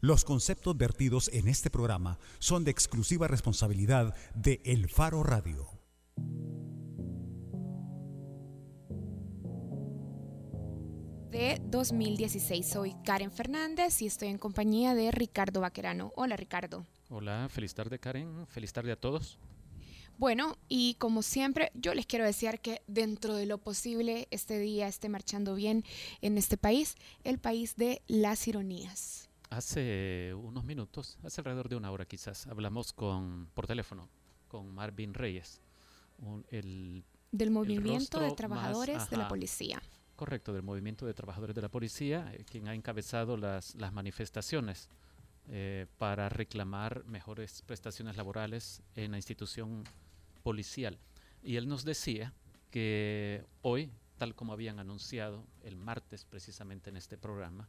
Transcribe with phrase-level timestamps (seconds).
[0.00, 5.66] Los conceptos vertidos en este programa son de exclusiva responsabilidad de El Faro Radio.
[11.32, 16.12] De 2016 soy Karen Fernández y estoy en compañía de Ricardo Vaquerano.
[16.14, 16.86] Hola Ricardo.
[17.10, 19.36] Hola, feliz tarde Karen, feliz tarde a todos.
[20.16, 24.86] Bueno, y como siempre, yo les quiero decir que dentro de lo posible este día
[24.86, 25.84] esté marchando bien
[26.20, 26.94] en este país,
[27.24, 29.27] el país de las ironías.
[29.50, 34.08] Hace unos minutos, hace alrededor de una hora quizás, hablamos con por teléfono
[34.46, 35.60] con Marvin Reyes,
[36.50, 39.82] el, del movimiento de trabajadores de la policía.
[40.16, 44.88] Correcto, del movimiento de trabajadores de la policía, eh, quien ha encabezado las, las manifestaciones
[45.50, 49.84] eh, para reclamar mejores prestaciones laborales en la institución
[50.42, 50.98] policial.
[51.42, 52.34] Y él nos decía
[52.70, 57.68] que hoy, tal como habían anunciado el martes precisamente en este programa,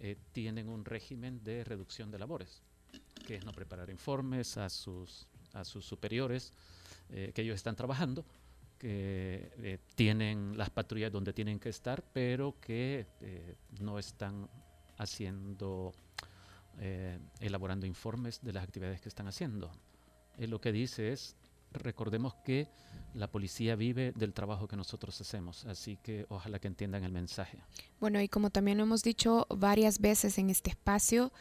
[0.00, 2.62] eh, tienen un régimen de reducción de labores,
[3.26, 6.52] que es no preparar informes a sus, a sus superiores,
[7.08, 8.24] que ellos están trabajando,
[8.80, 14.48] que eh, tienen las patrullas donde tienen que estar, pero que eh, no están
[14.96, 15.92] haciendo,
[16.78, 19.70] eh, elaborando informes de las actividades que están haciendo.
[20.38, 21.36] lo que dice es,
[21.72, 22.68] recordemos que
[23.14, 27.58] la policía vive del trabajo que nosotros hacemos, así que ojalá que entiendan el mensaje.
[27.98, 31.32] Bueno, y como también hemos dicho varias veces en este espacio,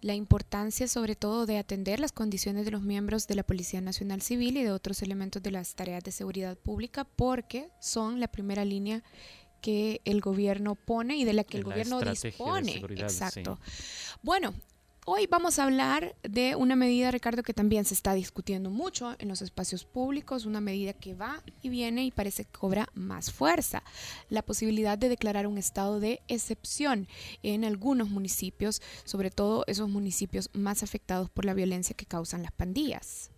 [0.00, 4.22] la importancia sobre todo de atender las condiciones de los miembros de la Policía Nacional
[4.22, 8.64] Civil y de otros elementos de las tareas de seguridad pública porque son la primera
[8.64, 9.02] línea
[9.62, 12.84] que el gobierno pone y de la que el gobierno dispone.
[12.90, 13.58] Exacto.
[14.22, 14.52] Bueno,
[15.06, 19.28] Hoy vamos a hablar de una medida, Ricardo, que también se está discutiendo mucho en
[19.28, 23.82] los espacios públicos, una medida que va y viene y parece que cobra más fuerza.
[24.30, 27.06] La posibilidad de declarar un estado de excepción
[27.42, 32.52] en algunos municipios, sobre todo esos municipios más afectados por la violencia que causan las
[32.52, 33.30] pandillas.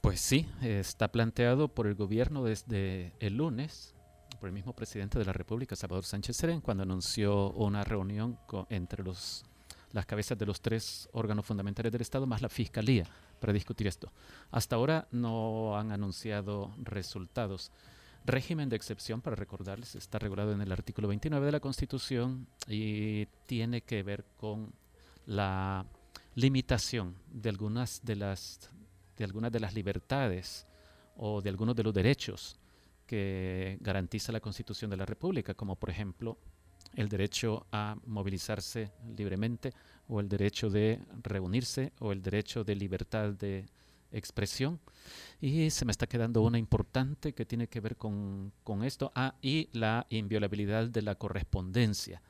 [0.00, 3.94] Pues sí, está planteado por el gobierno desde el lunes,
[4.40, 8.40] por el mismo presidente de la República, Salvador Sánchez Serén, cuando anunció una reunión
[8.70, 9.44] entre los
[9.92, 13.04] las cabezas de los tres órganos fundamentales del Estado, más la Fiscalía,
[13.40, 14.12] para discutir esto.
[14.50, 17.72] Hasta ahora no han anunciado resultados.
[18.24, 23.26] Régimen de excepción, para recordarles, está regulado en el artículo 29 de la Constitución y
[23.46, 24.72] tiene que ver con
[25.26, 25.86] la
[26.34, 28.70] limitación de algunas de las,
[29.16, 30.66] de algunas de las libertades
[31.16, 32.58] o de algunos de los derechos
[33.06, 36.36] que garantiza la Constitución de la República, como por ejemplo
[36.96, 39.72] el derecho a movilizarse libremente
[40.08, 43.66] o el derecho de reunirse o el derecho de libertad de
[44.10, 44.80] expresión.
[45.40, 49.12] Y se me está quedando una importante que tiene que ver con, con esto.
[49.14, 52.22] Ah, y la inviolabilidad de la correspondencia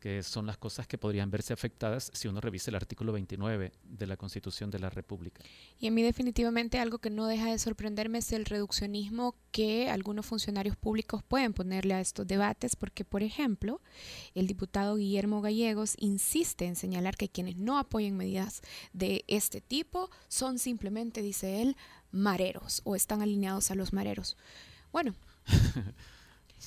[0.00, 4.06] que son las cosas que podrían verse afectadas si uno revisa el artículo 29 de
[4.06, 5.42] la Constitución de la República.
[5.78, 10.26] Y a mí definitivamente algo que no deja de sorprenderme es el reduccionismo que algunos
[10.26, 13.80] funcionarios públicos pueden ponerle a estos debates, porque por ejemplo,
[14.34, 18.62] el diputado Guillermo Gallegos insiste en señalar que quienes no apoyen medidas
[18.94, 21.76] de este tipo son simplemente, dice él,
[22.10, 24.36] mareros o están alineados a los mareros.
[24.92, 25.14] Bueno.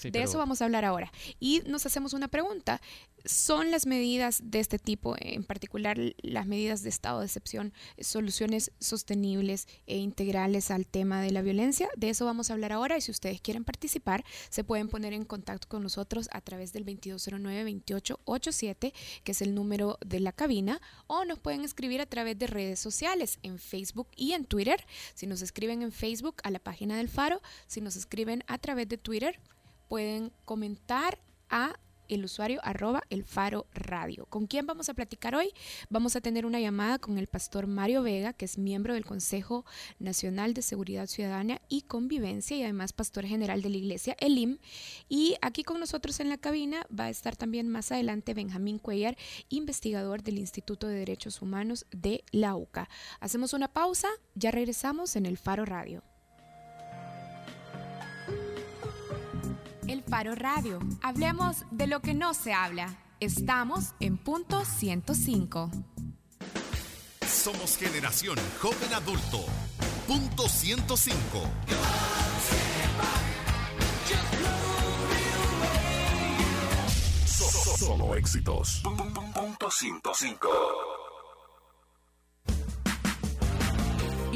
[0.04, 1.12] de eso vamos a hablar ahora.
[1.40, 2.81] Y nos hacemos una pregunta
[3.26, 8.72] son las medidas de este tipo, en particular las medidas de estado de excepción, soluciones
[8.80, 11.88] sostenibles e integrales al tema de la violencia.
[11.96, 15.26] De eso vamos a hablar ahora y si ustedes quieren participar, se pueden poner en
[15.26, 18.94] contacto con nosotros a través del 2209-2887,
[19.24, 22.80] que es el número de la cabina, o nos pueden escribir a través de redes
[22.80, 24.86] sociales, en Facebook y en Twitter.
[25.14, 28.90] Si nos escriben en Facebook a la página del Faro, si nos escriben a través
[28.90, 29.40] de Twitter,
[29.88, 31.74] pueden comentar a
[32.14, 34.26] el usuario arroba el faro radio.
[34.28, 35.52] ¿Con quién vamos a platicar hoy?
[35.90, 39.66] Vamos a tener una llamada con el pastor Mario Vega, que es miembro del Consejo
[40.00, 44.58] Nacional de Seguridad Ciudadana y Convivencia y además pastor general de la iglesia Elim.
[45.10, 49.18] Y aquí con nosotros en la cabina va a estar también más adelante Benjamín Cuellar,
[49.50, 52.90] investigador del Instituto de Derechos Humanos de la UCA.
[53.20, 56.03] Hacemos una pausa, ya regresamos en el Faro Radio.
[59.93, 60.79] El Faro Radio.
[61.03, 62.97] Hablemos de lo que no se habla.
[63.19, 65.69] Estamos en punto 105.
[67.28, 69.45] Somos generación joven adulto.
[70.07, 71.43] Punto 105.
[77.78, 78.81] Solo éxitos.
[78.81, 80.92] Punto 105.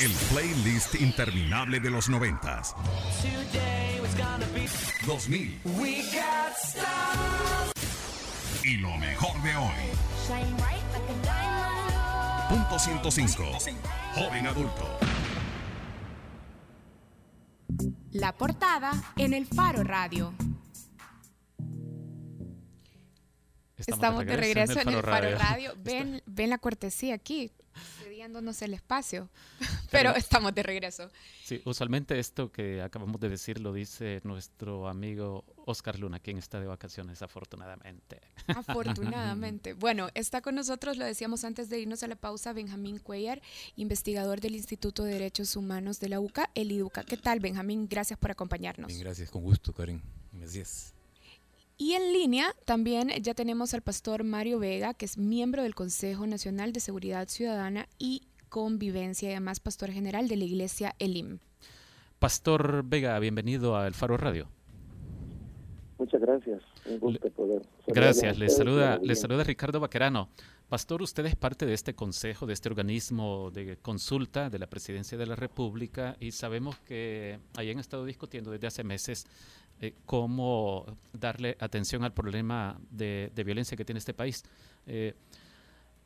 [0.00, 2.74] El playlist interminable de los noventas.
[5.06, 5.60] 2000.
[8.64, 9.72] Y lo mejor de hoy.
[12.48, 13.44] Punto 105.
[14.14, 14.98] Joven adulto.
[18.12, 20.32] La portada en el Faro Radio.
[23.76, 25.74] Estamos, de regreso en el Faro, Radio.
[25.84, 27.52] Ven, ven la cortesía aquí,
[28.26, 29.28] cediéndonos el espacio.
[29.90, 31.10] Pero estamos de regreso.
[31.44, 36.58] Sí, usualmente esto que acabamos de decir lo dice nuestro amigo Oscar Luna, quien está
[36.60, 38.20] de vacaciones, afortunadamente.
[38.48, 39.72] Afortunadamente.
[39.74, 43.40] bueno, está con nosotros, lo decíamos antes de irnos a la pausa, Benjamín Cuellar,
[43.76, 47.04] investigador del Instituto de Derechos Humanos de la UCA, el IDUCA.
[47.04, 47.88] ¿Qué tal, Benjamín?
[47.88, 48.88] Gracias por acompañarnos.
[48.88, 50.02] Bien, gracias, con gusto, Karen.
[50.32, 50.95] Gracias.
[51.78, 56.26] Y en línea también ya tenemos al pastor Mario Vega, que es miembro del Consejo
[56.26, 61.38] Nacional de Seguridad Ciudadana y Convivencia y además pastor general de la Iglesia Elim.
[62.18, 64.48] Pastor Vega, bienvenido a El Faro Radio.
[65.98, 66.62] Muchas gracias.
[66.86, 67.62] Un gusto poder.
[67.86, 68.38] Gracias.
[68.38, 70.30] Les saluda, les saluda Ricardo Baquerano.
[70.68, 75.16] Pastor, usted es parte de este consejo, de este organismo de consulta de la Presidencia
[75.16, 79.26] de la República y sabemos que ahí han estado discutiendo desde hace meses
[79.80, 84.44] eh, cómo darle atención al problema de, de violencia que tiene este país.
[84.86, 85.14] Eh,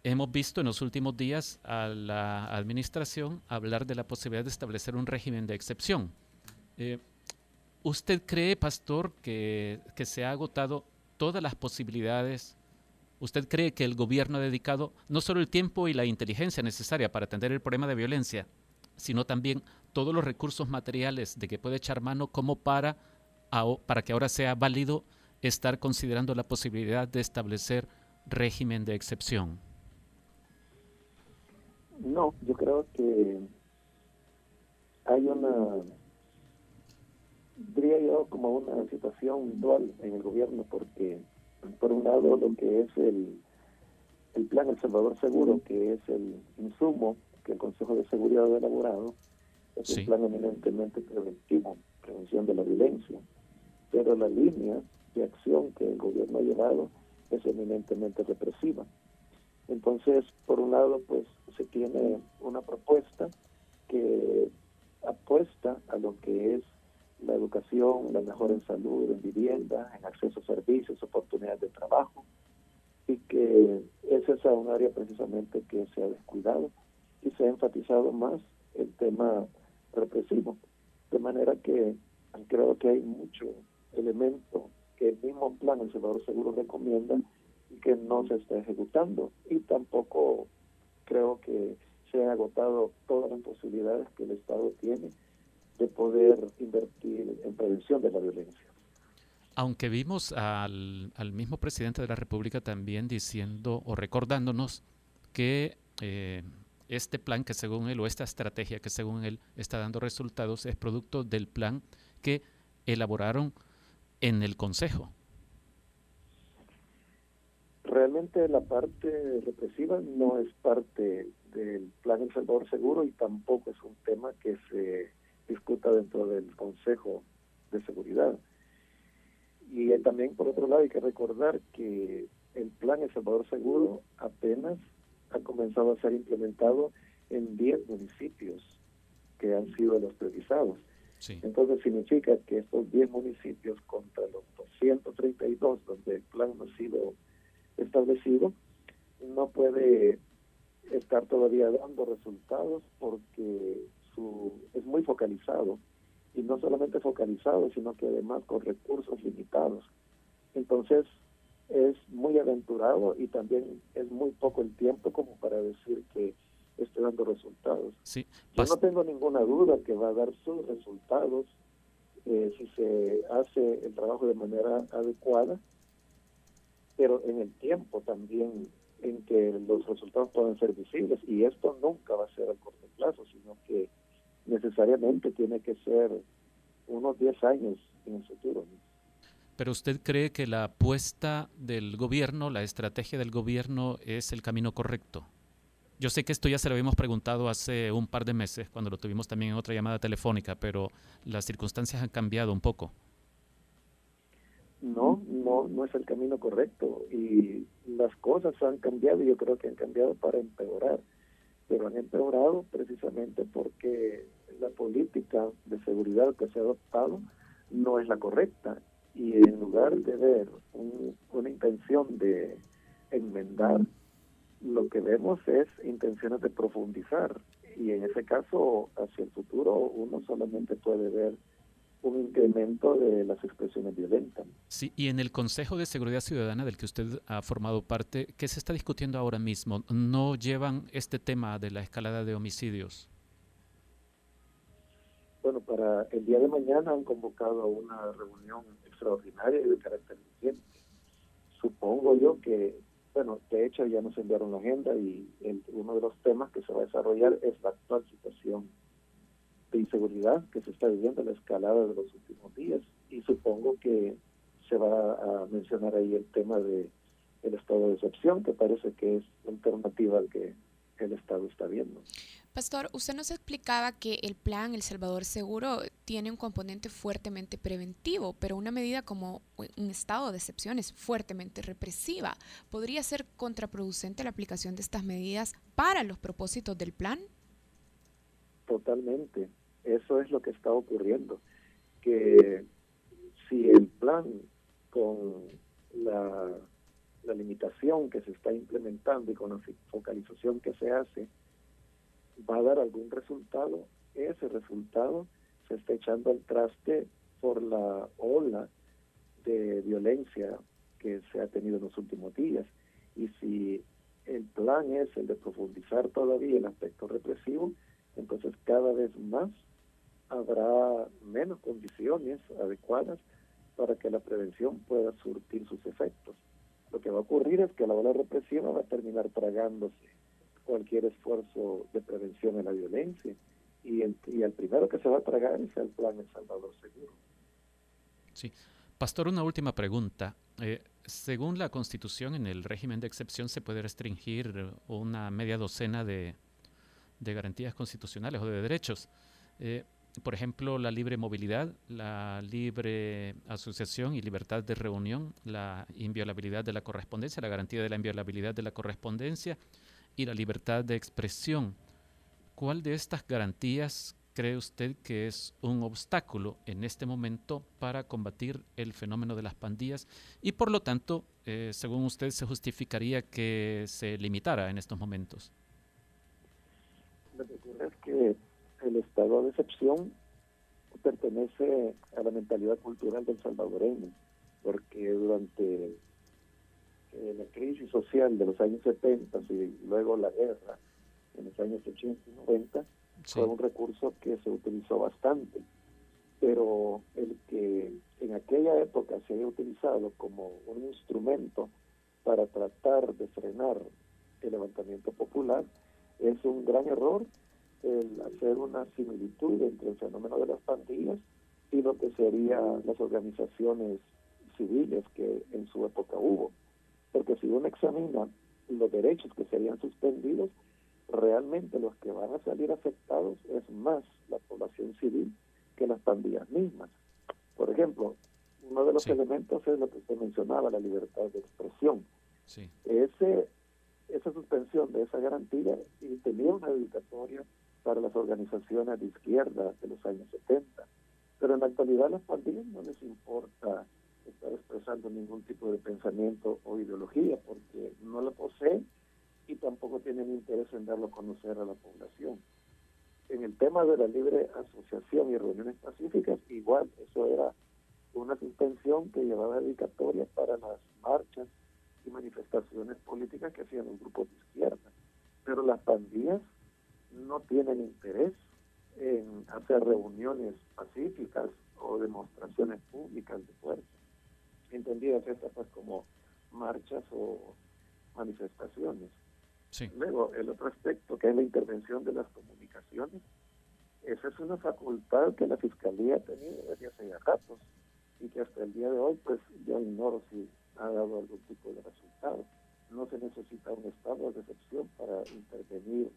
[0.02, 4.96] hemos visto en los últimos días a la administración hablar de la posibilidad de establecer
[4.96, 6.10] un régimen de excepción.
[6.76, 6.98] Eh,
[7.82, 10.84] ¿Usted cree, pastor, que, que se ha agotado
[11.16, 12.56] todas las posibilidades
[13.20, 17.12] ¿Usted cree que el gobierno ha dedicado no solo el tiempo y la inteligencia necesaria
[17.12, 18.46] para atender el problema de violencia,
[18.96, 19.62] sino también
[19.92, 22.96] todos los recursos materiales de que puede echar mano como para
[23.86, 25.04] para que ahora sea válido
[25.42, 27.88] estar considerando la posibilidad de establecer
[28.26, 29.58] régimen de excepción?
[32.00, 33.40] No, yo creo que
[35.04, 35.84] hay una,
[37.56, 41.20] diría yo, como una situación dual en el gobierno, porque
[41.78, 43.40] por un lado lo que es el,
[44.34, 48.58] el plan El Salvador Seguro, que es el insumo que el Consejo de Seguridad ha
[48.58, 49.14] elaborado,
[49.76, 53.18] es un plan eminentemente preventivo, prevención de la violencia
[53.90, 54.80] pero la línea
[55.14, 56.90] de acción que el gobierno ha llevado
[57.30, 58.84] es eminentemente represiva.
[59.68, 61.26] Entonces, por un lado, pues
[61.56, 63.28] se tiene una propuesta
[63.88, 64.50] que
[65.06, 66.62] apuesta a lo que es
[67.20, 72.24] la educación, la mejora en salud, en vivienda, en acceso a servicios, oportunidades de trabajo,
[73.06, 76.70] y que es esa un área precisamente que se ha descuidado
[77.22, 78.40] y se ha enfatizado más
[78.74, 79.46] el tema
[79.92, 80.56] represivo.
[81.10, 81.96] De manera que
[82.48, 83.46] creo que hay mucho
[83.92, 87.20] elemento que el mismo plan El Salvador Seguro recomienda
[87.70, 89.32] y que no se está ejecutando.
[89.48, 90.46] Y tampoco
[91.04, 91.76] creo que
[92.10, 95.10] se han agotado todas las posibilidades que el Estado tiene
[95.78, 98.66] de poder invertir en prevención de la violencia.
[99.54, 104.82] Aunque vimos al, al mismo presidente de la República también diciendo o recordándonos
[105.32, 106.42] que eh,
[106.88, 110.76] este plan que según él o esta estrategia que según él está dando resultados es
[110.76, 111.82] producto del plan
[112.20, 112.42] que
[112.86, 113.52] elaboraron
[114.20, 115.12] en el Consejo?
[117.84, 123.82] Realmente la parte represiva no es parte del Plan El Salvador Seguro y tampoco es
[123.82, 125.10] un tema que se
[125.48, 127.22] discuta dentro del Consejo
[127.72, 128.38] de Seguridad.
[129.72, 134.78] Y también, por otro lado, hay que recordar que el Plan El Salvador Seguro apenas
[135.30, 136.92] ha comenzado a ser implementado
[137.30, 138.62] en 10 municipios
[139.38, 140.78] que han sido los priorizados.
[141.28, 147.14] Entonces significa que estos 10 municipios contra los 232 donde el plan no ha sido
[147.76, 148.52] establecido,
[149.20, 150.18] no puede
[150.92, 153.76] estar todavía dando resultados porque
[154.14, 155.78] su, es muy focalizado
[156.34, 159.84] y no solamente focalizado, sino que además con recursos limitados.
[160.54, 161.06] Entonces
[161.68, 166.34] es muy aventurado y también es muy poco el tiempo como para decir que
[166.84, 167.92] esté dando resultados.
[168.02, 168.26] Sí.
[168.54, 171.46] Yo no tengo ninguna duda que va a dar sus resultados
[172.26, 175.58] eh, si se hace el trabajo de manera adecuada,
[176.96, 178.68] pero en el tiempo también
[179.02, 182.86] en que los resultados puedan ser visibles y esto nunca va a ser a corto
[182.96, 183.88] plazo, sino que
[184.46, 186.10] necesariamente tiene que ser
[186.86, 188.64] unos 10 años en el futuro.
[189.56, 194.72] Pero usted cree que la apuesta del gobierno, la estrategia del gobierno es el camino
[194.72, 195.26] correcto.
[196.00, 198.88] Yo sé que esto ya se lo habíamos preguntado hace un par de meses, cuando
[198.88, 200.88] lo tuvimos también en otra llamada telefónica, pero
[201.26, 202.90] las circunstancias han cambiado un poco.
[204.80, 209.58] No, no, no es el camino correcto y las cosas han cambiado y yo creo
[209.58, 211.00] que han cambiado para empeorar,
[211.68, 214.26] pero han empeorado precisamente porque
[214.58, 217.20] la política de seguridad que se ha adoptado
[217.70, 218.78] no es la correcta
[219.14, 220.48] y en lugar de ver
[221.30, 222.56] una intención de
[223.10, 223.82] enmendar,
[224.60, 227.40] lo que vemos es intenciones de profundizar
[227.76, 231.34] y en ese caso hacia el futuro uno solamente puede ver
[232.02, 234.46] un incremento de las expresiones violentas.
[234.68, 238.48] Sí, y en el Consejo de Seguridad Ciudadana del que usted ha formado parte, ¿qué
[238.48, 239.84] se está discutiendo ahora mismo?
[239.90, 243.10] ¿No llevan este tema de la escalada de homicidios?
[245.42, 250.80] Bueno, para el día de mañana han convocado una reunión extraordinaria y de carácter urgente.
[251.60, 252.78] Supongo yo que,
[253.14, 255.28] bueno, de hecho ya nos enviaron la agenda y
[255.72, 258.68] uno de los temas que se va a desarrollar es la actual situación
[259.72, 264.16] de inseguridad que se está viviendo, la escalada de los últimos días y supongo que
[264.68, 266.88] se va a mencionar ahí el tema de
[267.42, 270.54] el estado de excepción, que parece que es alternativa al que
[270.98, 272.02] el Estado está viendo.
[272.52, 278.34] Pastor, usted nos explicaba que el plan El Salvador Seguro tiene un componente fuertemente preventivo,
[278.40, 282.34] pero una medida como un estado de excepción es fuertemente represiva.
[282.68, 287.20] ¿Podría ser contraproducente la aplicación de estas medidas para los propósitos del plan?
[288.66, 289.48] Totalmente.
[289.84, 291.40] Eso es lo que está ocurriendo.
[292.00, 292.64] Que
[293.48, 294.24] si el plan
[294.90, 295.44] con
[295.94, 296.50] la,
[297.22, 299.60] la limitación que se está implementando y con la
[299.92, 301.28] focalización que se hace,
[302.48, 305.26] va a dar algún resultado, ese resultado
[305.68, 307.06] se está echando al traste
[307.40, 308.68] por la ola
[309.44, 310.58] de violencia
[310.98, 312.66] que se ha tenido en los últimos días.
[313.16, 313.82] Y si
[314.26, 317.72] el plan es el de profundizar todavía el aspecto represivo,
[318.16, 319.50] entonces cada vez más
[320.28, 323.18] habrá menos condiciones adecuadas
[323.76, 326.36] para que la prevención pueda surtir sus efectos.
[326.92, 329.94] Lo que va a ocurrir es que la ola represiva va a terminar tragándose
[330.70, 333.34] cualquier esfuerzo de prevención de la violencia.
[333.82, 336.72] Y el, y el primero que se va a tragar es el plan El Salvador
[336.80, 337.12] Seguro.
[338.32, 338.52] Sí.
[338.98, 340.36] Pastor, una última pregunta.
[340.60, 346.04] Eh, según la Constitución, en el régimen de excepción se puede restringir una media docena
[346.04, 346.36] de,
[347.18, 349.08] de garantías constitucionales o de derechos.
[349.58, 349.84] Eh,
[350.22, 356.72] por ejemplo, la libre movilidad, la libre asociación y libertad de reunión, la inviolabilidad de
[356.72, 359.56] la correspondencia, la garantía de la inviolabilidad de la correspondencia,
[360.16, 361.74] y la libertad de expresión.
[362.54, 368.60] ¿Cuál de estas garantías cree usted que es un obstáculo en este momento para combatir
[368.76, 370.06] el fenómeno de las pandillas
[370.40, 375.52] y por lo tanto, eh, según usted, se justificaría que se limitara en estos momentos?
[377.36, 378.36] Lo que ocurre es que
[378.86, 380.12] el estado de excepción
[381.02, 384.10] pertenece a la mentalidad cultural del salvadoreño,
[384.62, 385.96] porque durante
[387.12, 390.78] eh, la crisis social de los años 70 y luego la guerra
[391.36, 392.84] en los años 80 y 90
[393.24, 395.60] fue un recurso que se utilizó bastante,
[396.40, 401.68] pero el que en aquella época se haya utilizado como un instrumento
[402.24, 403.80] para tratar de frenar
[404.42, 405.64] el levantamiento popular
[406.18, 407.26] es un gran error
[407.82, 411.18] el hacer una similitud entre el fenómeno de las pandillas
[411.72, 414.00] y lo que serían las organizaciones
[414.56, 416.49] civiles que en su época hubo
[417.80, 418.28] porque si uno examina
[418.68, 420.50] los derechos que serían suspendidos,
[421.08, 425.34] realmente los que van a salir afectados es más la población civil
[425.76, 426.90] que las pandillas mismas.
[427.56, 428.16] Por ejemplo,
[428.70, 432.04] uno de los elementos es lo que usted mencionaba, la libertad de expresión.
[432.84, 433.48] Ese,
[434.08, 437.44] esa suspensión de esa garantía y tenía una dedicatoria
[437.82, 440.86] para las organizaciones de izquierda de los años 70.
[441.38, 443.86] Pero en la actualidad a las pandillas no les importa
[444.30, 448.86] estar expresando ningún tipo de pensamiento o ideología, porque no lo poseen
[449.46, 452.40] y tampoco tienen interés en darlo a conocer a la población.
[453.28, 457.54] En el tema de la libre asociación y reuniones pacíficas, igual, eso era
[458.14, 461.48] una suspensión que llevaba dedicatoria para las marchas
[462.04, 464.90] y manifestaciones políticas que hacían un grupo de izquierda.
[465.44, 466.40] Pero las pandillas
[467.12, 468.32] no tienen interés
[468.96, 473.99] en hacer reuniones pacíficas o demostraciones públicas de fuerza
[474.72, 476.06] entendidas estas pues como
[476.52, 477.54] marchas o
[478.14, 479.10] manifestaciones.
[479.96, 483.22] Luego, el otro aspecto que es la intervención de las comunicaciones,
[484.02, 487.60] Esa es una facultad que la Fiscalía ha tenido desde hace ya ratos
[488.18, 491.72] y que hasta el día de hoy, pues yo ignoro si ha dado algún tipo
[491.72, 492.44] de resultado.
[492.90, 496.10] No se necesita un estado de excepción para intervenir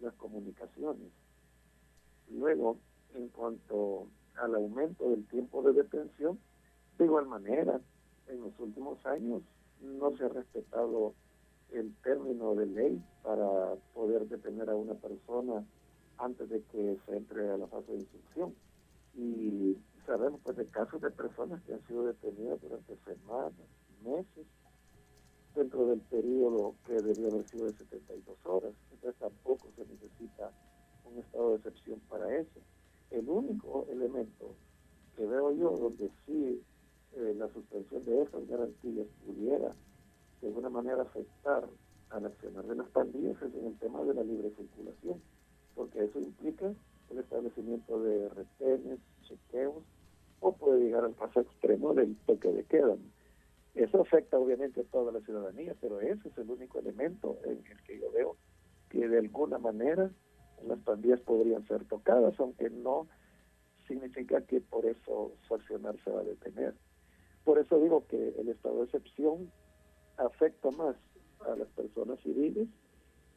[0.00, 1.10] las comunicaciones.
[2.28, 2.76] Luego,
[3.14, 6.38] en cuanto al aumento del tiempo de detención,
[7.02, 7.80] de igual manera,
[8.28, 9.42] en los últimos años
[9.80, 11.14] no se ha respetado
[11.72, 15.64] el término de ley para poder detener a una persona
[16.18, 18.54] antes de que se entre a la fase de instrucción.
[19.16, 23.52] Y sabemos pues de casos de personas que han sido detenidas durante semanas,
[24.04, 24.46] meses,
[25.56, 28.72] dentro del periodo que debió haber sido de 72 horas.
[28.92, 30.52] Entonces tampoco se necesita
[31.04, 32.60] un estado de excepción para eso.
[33.10, 34.54] El único elemento
[35.16, 36.62] que veo yo donde sí
[37.14, 39.70] eh, la suspensión de esas garantías pudiera
[40.40, 41.68] de alguna manera afectar
[42.10, 45.20] al accionar de las pandillas es en el tema de la libre circulación,
[45.74, 46.72] porque eso implica
[47.10, 49.82] el establecimiento de retenes, chequeos,
[50.40, 52.96] o puede llegar al paso extremo del toque de queda.
[53.74, 57.82] Eso afecta obviamente a toda la ciudadanía, pero ese es el único elemento en el
[57.84, 58.36] que yo veo
[58.90, 60.10] que de alguna manera
[60.66, 63.06] las pandillas podrían ser tocadas, aunque no
[63.86, 66.74] significa que por eso su accionar se va a detener.
[67.44, 69.50] Por eso digo que el estado de excepción
[70.16, 70.96] afecta más
[71.40, 72.68] a las personas civiles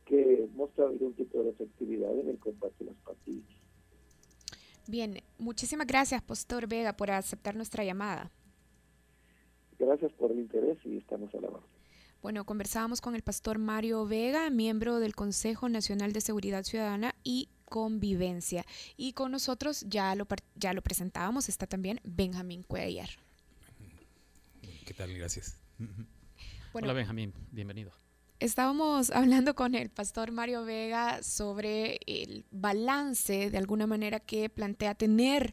[0.06, 3.60] que mostrar algún tipo de efectividad en el combate a las pandillas.
[4.88, 8.32] Bien, muchísimas gracias, Pastor Vega, por aceptar nuestra llamada.
[9.80, 11.66] Gracias por el interés y estamos a la mano.
[12.22, 17.50] Bueno, conversábamos con el pastor Mario Vega, miembro del Consejo Nacional de Seguridad Ciudadana y
[17.66, 18.64] Convivencia.
[18.96, 23.10] Y con nosotros ya lo, ya lo presentábamos, está también Benjamín Cuellar.
[24.86, 25.12] ¿Qué tal?
[25.18, 25.58] Gracias.
[26.72, 27.92] Hola Benjamín, bienvenido.
[28.40, 34.94] Estábamos hablando con el pastor Mario Vega sobre el balance, de alguna manera, que plantea
[34.94, 35.52] tener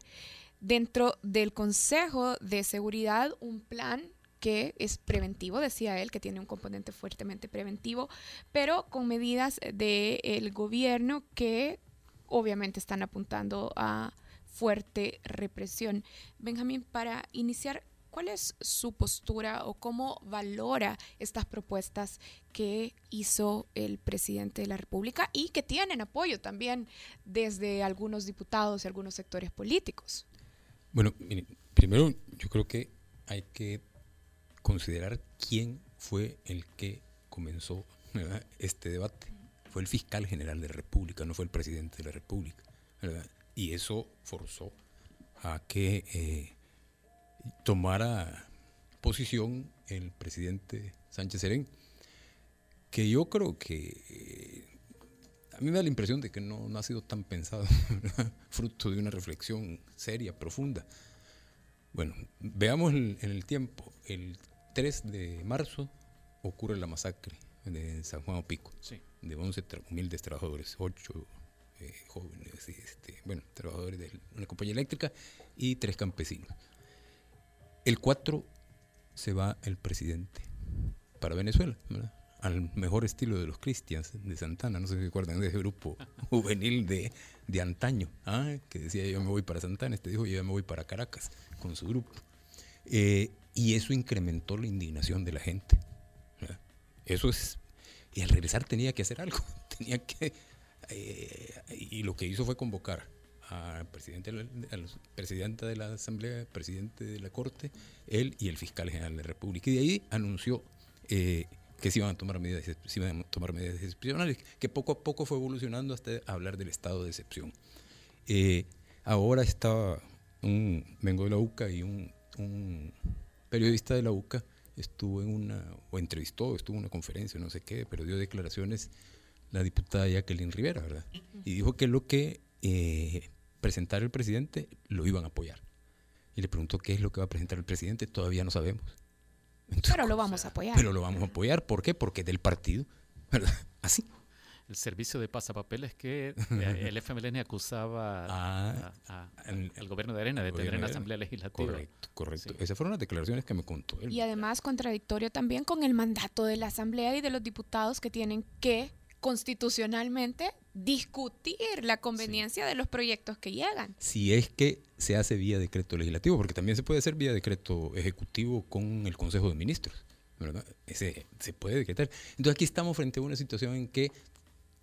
[0.59, 4.03] dentro del Consejo de Seguridad un plan
[4.39, 8.09] que es preventivo, decía él, que tiene un componente fuertemente preventivo,
[8.51, 11.79] pero con medidas del gobierno que
[12.27, 14.13] obviamente están apuntando a
[14.45, 16.03] fuerte represión.
[16.37, 22.19] Benjamín, para iniciar, ¿cuál es su postura o cómo valora estas propuestas
[22.51, 26.87] que hizo el presidente de la República y que tienen apoyo también
[27.25, 30.27] desde algunos diputados y algunos sectores políticos?
[30.91, 31.11] Bueno,
[31.73, 32.91] primero yo creo que
[33.25, 33.81] hay que
[34.61, 37.83] considerar quién fue el que comenzó
[38.59, 39.25] este debate.
[39.71, 42.63] Fue el fiscal general de la República, no fue el presidente de la República.
[43.55, 44.71] Y eso forzó
[45.41, 46.53] a que eh,
[47.63, 48.47] tomara
[49.01, 51.67] posición el presidente Sánchez Serén,
[52.89, 54.73] que yo creo que eh,
[55.57, 57.65] a mí me da la impresión de que no, no ha sido tan pensado,
[58.49, 60.85] fruto de una reflexión seria, profunda.
[61.91, 63.93] Bueno, veamos en el tiempo.
[64.05, 64.37] El
[64.73, 65.89] 3 de marzo
[66.41, 68.73] ocurre la masacre de San Juan Opico,
[69.21, 71.27] de 11 humildes trabajadores, 8
[71.79, 75.11] eh, jóvenes, este, bueno, trabajadores de una compañía eléctrica
[75.55, 76.49] y 3 campesinos.
[77.85, 78.45] El 4
[79.13, 80.41] se va el presidente
[81.19, 81.77] para Venezuela,
[82.41, 85.57] al mejor estilo de los Christians de Santana, no sé si se acuerdan de ese
[85.57, 85.97] grupo
[86.29, 87.11] juvenil de,
[87.47, 88.55] de antaño, ¿ah?
[88.69, 91.75] que decía yo me voy para Santana, este dijo yo me voy para Caracas con
[91.75, 92.11] su grupo.
[92.85, 95.77] Eh, y eso incrementó la indignación de la gente.
[97.05, 97.59] Eso es.
[98.13, 99.37] Y al regresar tenía que hacer algo.
[99.77, 100.33] Tenía que.
[100.89, 103.07] Eh, y lo que hizo fue convocar
[103.91, 107.71] presidente, al presidente de la Asamblea, presidente de la Corte,
[108.07, 109.69] él y el fiscal general de la República.
[109.69, 110.63] Y de ahí anunció
[111.09, 111.45] eh,
[111.81, 115.03] que se iban a tomar medidas, se iban a tomar medidas excepcionales, que poco a
[115.03, 117.53] poco fue evolucionando hasta hablar del estado de excepción.
[119.03, 120.01] ahora está
[120.41, 122.93] un, vengo de la UCA y un
[123.49, 124.43] periodista de la UCA
[124.75, 128.89] estuvo en una, o entrevistó, estuvo en una conferencia, no sé qué, pero dio declaraciones
[129.51, 131.05] la diputada Jacqueline Rivera, ¿verdad?
[131.45, 133.29] Y dijo que lo que eh,
[133.63, 135.59] presentara el presidente lo iban a apoyar.
[136.35, 138.83] Y le preguntó qué es lo que va a presentar el presidente, todavía no sabemos.
[139.87, 140.75] pero lo vamos a apoyar.
[140.75, 141.95] Pero lo vamos a apoyar, ¿por qué?
[141.95, 142.85] Porque es del partido,
[143.31, 143.51] ¿verdad?
[143.81, 144.05] Así
[144.69, 146.35] el servicio de pasapapeles que eh,
[146.87, 151.71] el FMLN acusaba ah, al gobierno de Arena de tener en Asamblea Legislativa.
[151.71, 152.53] Correcto, correcto.
[152.59, 154.11] Esas fueron las declaraciones que me contó él.
[154.11, 158.09] Y además contradictorio también con el mandato de la Asamblea y de los diputados que
[158.09, 158.91] tienen que
[159.23, 163.95] constitucionalmente discutir la conveniencia de los proyectos que llegan.
[163.97, 167.95] Si es que se hace vía decreto legislativo, porque también se puede hacer vía decreto
[167.95, 170.03] ejecutivo con el Consejo de Ministros.
[170.39, 170.65] ¿verdad?
[170.85, 172.09] Ese, se puede decretar.
[172.31, 174.11] Entonces aquí estamos frente a una situación en que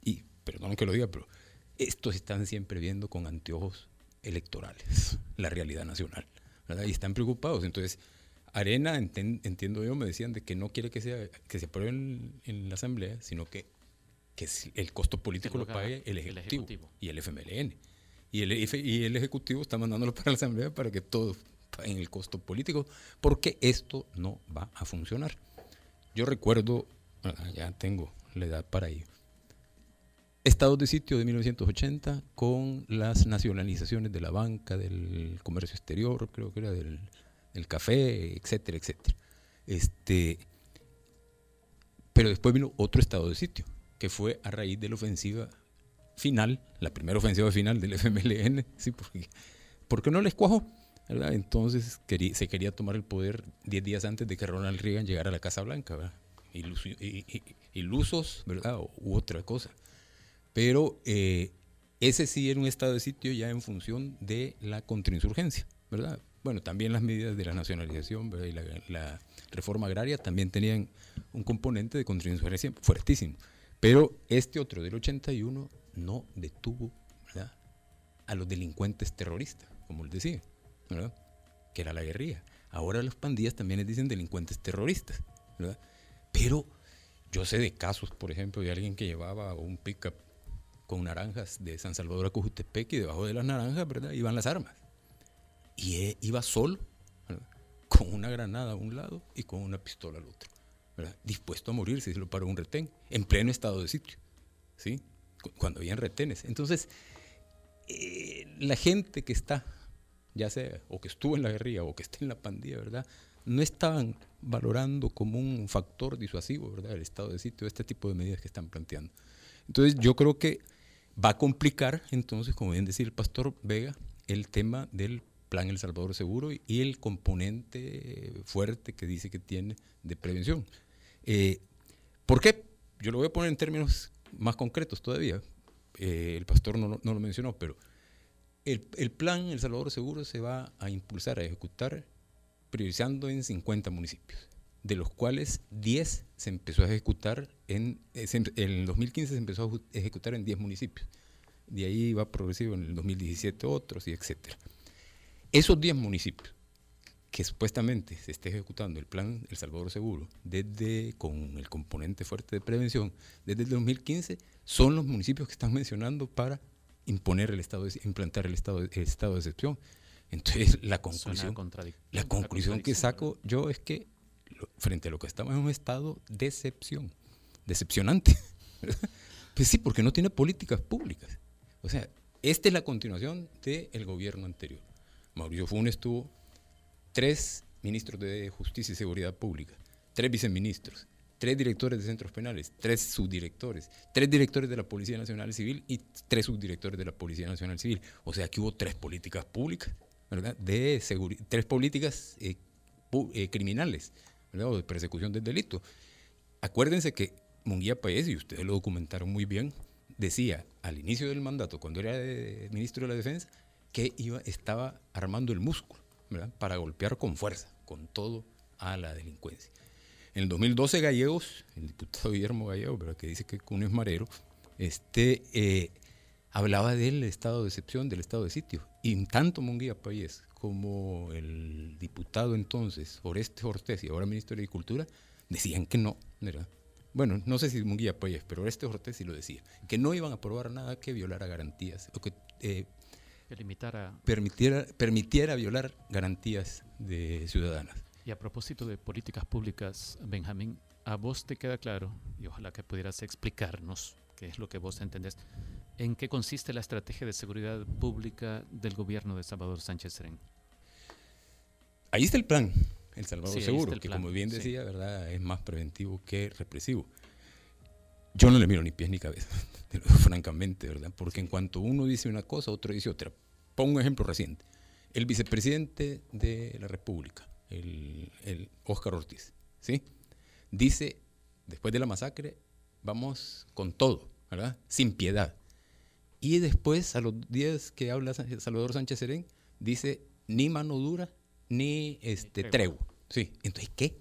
[0.02, 1.28] y perdón que lo diga, pero
[1.76, 3.88] estos están siempre viendo con anteojos
[4.22, 6.26] electorales la realidad nacional,
[6.66, 6.84] ¿verdad?
[6.84, 7.62] Y están preocupados.
[7.64, 7.98] Entonces,
[8.54, 12.68] Arena, entiendo yo, me decían de que no quiere que, sea, que se apruebe en,
[12.70, 13.66] la Asamblea, sino que,
[14.40, 17.74] que el costo político lo, pague el ejecutivo, y el FMLN.
[18.32, 21.36] Y el, y el Ejecutivo está mandándolo para la Asamblea para que todos
[21.76, 22.86] paguen el costo político,
[23.20, 25.36] porque esto no va a funcionar.
[26.14, 26.86] Yo recuerdo,
[27.54, 29.06] ya tengo la edad para ello,
[30.42, 36.52] estados de sitio de 1980 con las nacionalizaciones de la banca, del comercio exterior, creo
[36.52, 36.98] que era del,
[37.68, 39.16] café, etcétera, etcétera.
[39.66, 40.38] Este,
[42.12, 43.66] pero después vino otro estado de sitio,
[44.00, 45.48] que fue a raíz de la ofensiva
[46.16, 48.90] final, la primera ofensiva final del FMLN, ¿sí?
[48.90, 49.28] porque,
[49.86, 50.66] porque no les cuajó.
[51.08, 52.00] Entonces
[52.32, 55.38] se quería tomar el poder 10 días antes de que Ronald Reagan llegara a la
[55.38, 56.12] Casa Blanca, ¿verdad?
[57.74, 58.78] ilusos, ¿verdad?
[58.78, 59.70] U otra cosa.
[60.52, 61.52] Pero eh,
[62.00, 66.20] ese sí era un estado de sitio ya en función de la contrainsurgencia, ¿verdad?
[66.42, 68.52] Bueno, también las medidas de la nacionalización y
[68.92, 70.88] la, reforma agraria también tenían
[71.32, 73.36] un componente de contrainsurgencia fuertísimo.
[73.80, 76.92] Pero este otro del 81 no detuvo
[78.26, 80.40] a los delincuentes terroristas, como les decía,
[80.88, 81.12] ¿verdad?
[81.74, 82.44] que era la guerrilla.
[82.70, 85.20] Ahora las pandillas también les dicen delincuentes terroristas.
[85.58, 85.78] ¿verdad?
[86.32, 86.64] Pero
[87.32, 90.14] yo sé de casos, por ejemplo, de alguien que llevaba un pickup
[90.86, 94.12] con naranjas de San Salvador a Cojutepec y debajo de las naranjas, ¿verdad?
[94.12, 94.74] Iban las armas.
[95.76, 96.78] Y e, iba solo,
[97.88, 100.50] con una granada a un lado y con una pistola al otro,
[101.24, 104.18] Dispuesto a morir si se lo paró un retén, en pleno estado de sitio,
[104.76, 105.00] ¿sí?
[105.58, 106.44] Cuando habían retenes.
[106.44, 106.88] Entonces,
[107.88, 109.64] eh, la gente que está,
[110.34, 113.06] ya sea, o que estuvo en la guerrilla o que esté en la pandilla, ¿verdad?
[113.44, 116.92] no estaban valorando como un factor disuasivo, ¿verdad?
[116.92, 119.12] El estado de sitio, este tipo de medidas que están planteando.
[119.66, 120.60] Entonces yo creo que
[121.22, 123.94] va a complicar, entonces, como bien decía el pastor Vega,
[124.26, 129.76] el tema del plan El Salvador Seguro y el componente fuerte que dice que tiene
[130.02, 130.64] de prevención.
[131.32, 131.60] Eh,
[132.26, 132.64] ¿Por qué?
[133.00, 135.40] Yo lo voy a poner en términos más concretos todavía.
[135.96, 137.76] Eh, el pastor no, lo mencionó, pero
[138.64, 138.80] el,
[139.12, 142.04] plan El Salvador Seguro se va a impulsar, a ejecutar
[142.70, 144.48] priorizando en 50 municipios,
[144.82, 149.96] de los cuales 10 se empezó a ejecutar en, en el 2015 se empezó a
[149.96, 151.06] ejecutar en 10 municipios.
[151.68, 154.58] De ahí va progresivo en el 2017 otros y etcétera.
[155.52, 156.52] Esos 10 municipios
[157.30, 162.56] que supuestamente se esté ejecutando el plan El Salvador Seguro desde con el componente fuerte
[162.56, 163.12] de prevención
[163.46, 166.60] desde el 2015 son los municipios que están mencionando para
[167.06, 169.78] imponer el estado de, implantar el estado el estado de excepción
[170.30, 171.54] entonces, la conclusión,
[172.12, 174.06] la conclusión que saco yo es que
[174.78, 177.12] frente a lo que estamos en un estado de decepción,
[177.66, 178.38] decepcionante.
[179.54, 181.38] pues sí, porque no tiene políticas públicas.
[181.82, 182.08] O sea,
[182.42, 184.80] esta es la continuación del gobierno anterior.
[185.34, 186.30] Mauricio Funes tuvo
[187.12, 189.74] tres ministros de Justicia y Seguridad Pública,
[190.12, 191.06] tres viceministros,
[191.38, 196.00] tres directores de centros penales, tres subdirectores, tres directores de la Policía Nacional Civil y
[196.28, 198.00] tres subdirectores de la Policía Nacional Civil.
[198.24, 199.94] O sea, que hubo tres políticas públicas
[200.58, 201.02] de
[201.48, 202.56] tres políticas eh,
[203.32, 204.12] eh, criminales
[204.52, 205.82] o de persecución del delito.
[206.60, 207.32] Acuérdense que
[207.64, 209.72] Munguía Paez, y ustedes lo documentaron muy bien,
[210.18, 212.12] decía al inicio del mandato, cuando era
[212.70, 213.48] ministro de la Defensa,
[213.92, 215.99] que iba, estaba armando el músculo
[216.58, 218.44] para golpear con fuerza, con todo
[218.78, 219.70] a la delincuencia.
[220.34, 224.28] En el 2012 Gallegos, el diputado Guillermo Gallegos, que dice que Cuno es marero,
[224.78, 225.90] este, eh,
[226.52, 228.86] hablaba del estado de excepción, del estado de sitio.
[229.02, 235.06] Y tanto Munguía Payés como el diputado entonces, Oreste Ortiz, y ahora ministro de Agricultura,
[235.48, 236.68] decían que no, ¿verdad?
[237.12, 240.30] Bueno, no sé si Munguía Payés, pero Oreste Ortiz sí lo decía, que no iban
[240.30, 242.84] a aprobar nada que violara garantías, que, eh,
[243.54, 244.18] limitara...
[244.24, 247.96] permitiera, permitiera violar garantías de ciudadanas.
[248.24, 252.82] Y a propósito de políticas públicas, Benjamín, ¿a vos te queda claro, y ojalá que
[252.82, 255.36] pudieras explicarnos qué es lo que vos entendés,
[256.00, 260.38] ¿En qué consiste la estrategia de seguridad pública del gobierno de Salvador Sánchez Serén?
[262.10, 262.72] Ahí está el plan,
[263.16, 265.30] El Salvador Seguro, que como bien decía, ¿verdad?
[265.30, 267.04] es más preventivo que represivo.
[268.34, 269.48] Yo no le miro ni pies ni cabeza,
[270.22, 271.12] francamente, ¿verdad?
[271.16, 273.32] Porque en cuanto uno dice una cosa, otro dice otra.
[273.74, 274.64] Pongo un ejemplo reciente.
[275.12, 280.02] El vicepresidente de la República, el, el Óscar Ortiz, ¿sí?
[280.70, 281.16] Dice,
[281.66, 282.56] después de la masacre,
[283.02, 284.76] vamos con todo, ¿verdad?
[284.88, 285.54] Sin piedad.
[286.40, 289.46] Y después, a los días que habla Salvador Sánchez Serén,
[289.78, 291.28] dice ni mano dura
[291.68, 292.98] ni este, tregua.
[293.28, 294.20] Sí, entonces, ¿qué?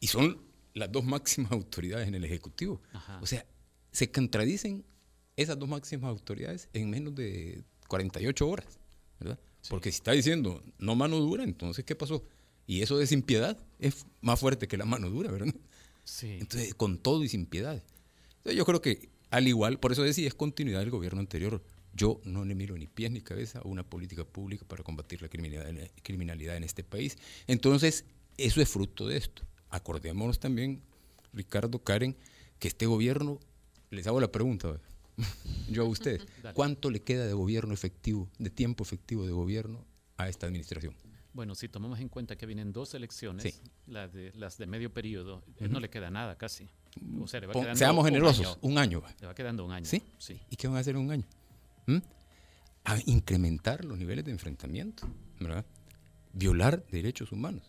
[0.00, 0.40] Y son
[0.74, 2.80] las dos máximas autoridades en el Ejecutivo.
[3.20, 3.44] O sea,
[3.90, 4.84] se contradicen
[5.36, 8.78] esas dos máximas autoridades en menos de 48 horas,
[9.20, 9.38] ¿verdad?
[9.68, 12.24] Porque si está diciendo no mano dura, entonces ¿qué pasó?
[12.66, 15.54] Y eso de sin piedad es más fuerte que la mano dura, ¿verdad?
[16.04, 16.38] Sí.
[16.40, 17.82] Entonces, con todo y sin piedad.
[18.38, 21.62] Entonces, yo creo que al igual, por eso decía, es continuidad del gobierno anterior.
[21.94, 25.28] Yo no le miro ni pies ni cabeza a una política pública para combatir la
[25.28, 27.16] criminalidad, en- criminalidad en este país.
[27.46, 28.04] Entonces,
[28.36, 29.42] eso es fruto de esto.
[29.72, 30.80] Acordémonos también,
[31.32, 32.16] Ricardo, Karen,
[32.60, 33.40] que este gobierno,
[33.90, 34.78] les hago la pregunta,
[35.68, 36.54] yo a ustedes, Dale.
[36.54, 39.84] ¿cuánto le queda de gobierno efectivo, de tiempo efectivo de gobierno
[40.18, 40.94] a esta administración?
[41.34, 43.54] Bueno, si tomamos en cuenta que vienen dos elecciones, Sí.
[43.86, 46.68] las, de, las de medio periodo, eh, no le queda nada casi.
[47.22, 48.58] O sea, le va Pon- seamos un generosos, año.
[48.60, 49.02] un año.
[49.18, 49.86] Le va quedando un año.
[49.86, 50.02] ¿Sí?
[50.18, 50.38] Sí.
[50.50, 51.24] ¿Y qué van a hacer en un año?
[51.86, 51.96] ¿Mm?
[52.84, 55.08] A incrementar los niveles de enfrentamiento,
[55.40, 55.64] ¿verdad?
[56.34, 57.62] Violar derechos humanos.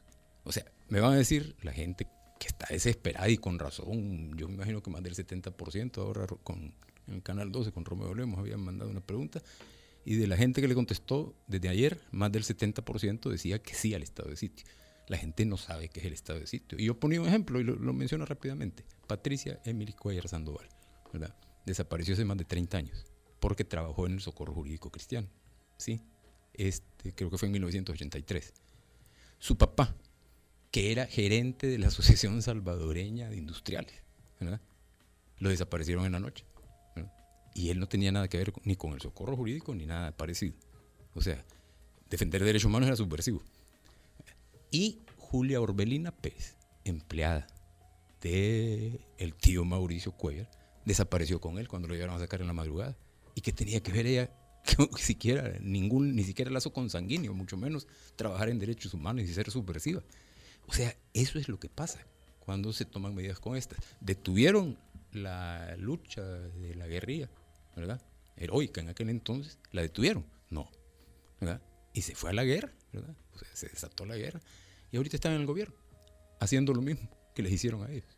[0.44, 2.06] O sea, me van a decir la gente
[2.40, 6.76] que está desesperada y con razón, yo me imagino que más del 70% ahora con
[7.08, 9.42] en el Canal 12 con Romeo Lemos habían mandado una pregunta
[10.06, 13.96] y de la gente que le contestó desde ayer, más del 70% decía que sí
[13.96, 14.68] al estado de sitio.
[15.08, 16.78] La gente no sabe qué es el estado de sitio.
[16.78, 18.86] Y yo ponía un ejemplo y lo, lo menciono rápidamente.
[19.08, 20.70] Patricia Emily Cuellar Sandoval,
[21.12, 21.36] ¿verdad?
[21.66, 23.06] Desapareció hace más de 30 años
[23.40, 25.28] porque trabajó en el Socorro Jurídico Cristiano.
[25.78, 26.02] ¿Sí?
[26.54, 28.54] Este, creo que fue en 1983.
[29.40, 29.96] Su papá,
[30.74, 33.94] que era gerente de la Asociación Salvadoreña de Industriales.
[35.38, 36.46] Lo desaparecieron en la noche.
[37.54, 40.56] Y él no tenía nada que ver ni con el socorro jurídico ni nada parecido.
[41.14, 41.46] O sea,
[42.10, 43.44] defender derechos humanos era subversivo.
[44.72, 47.46] Y Julia Orbelina Pérez, empleada
[48.20, 50.50] de el tío Mauricio Cuellar,
[50.86, 52.98] desapareció con él cuando lo llevaron a sacar en la madrugada.
[53.36, 54.32] ¿Y qué tenía que ver ella?
[54.96, 59.52] Que siquiera, ningún, ni siquiera lazo consanguíneo, mucho menos trabajar en derechos humanos y ser
[59.52, 60.02] subversiva.
[60.68, 62.00] O sea, eso es lo que pasa
[62.40, 63.80] cuando se toman medidas como estas.
[64.02, 64.78] Detuvieron
[65.12, 67.30] la lucha de la guerrilla,
[67.76, 68.02] ¿verdad?
[68.36, 70.26] Heroica en aquel entonces, la detuvieron.
[70.50, 70.70] No,
[71.40, 71.62] ¿verdad?
[71.94, 73.16] Y se fue a la guerra, ¿verdad?
[73.34, 74.42] O sea, se desató la guerra.
[74.92, 75.76] Y ahorita están en el gobierno,
[76.40, 78.18] haciendo lo mismo que les hicieron a ellos.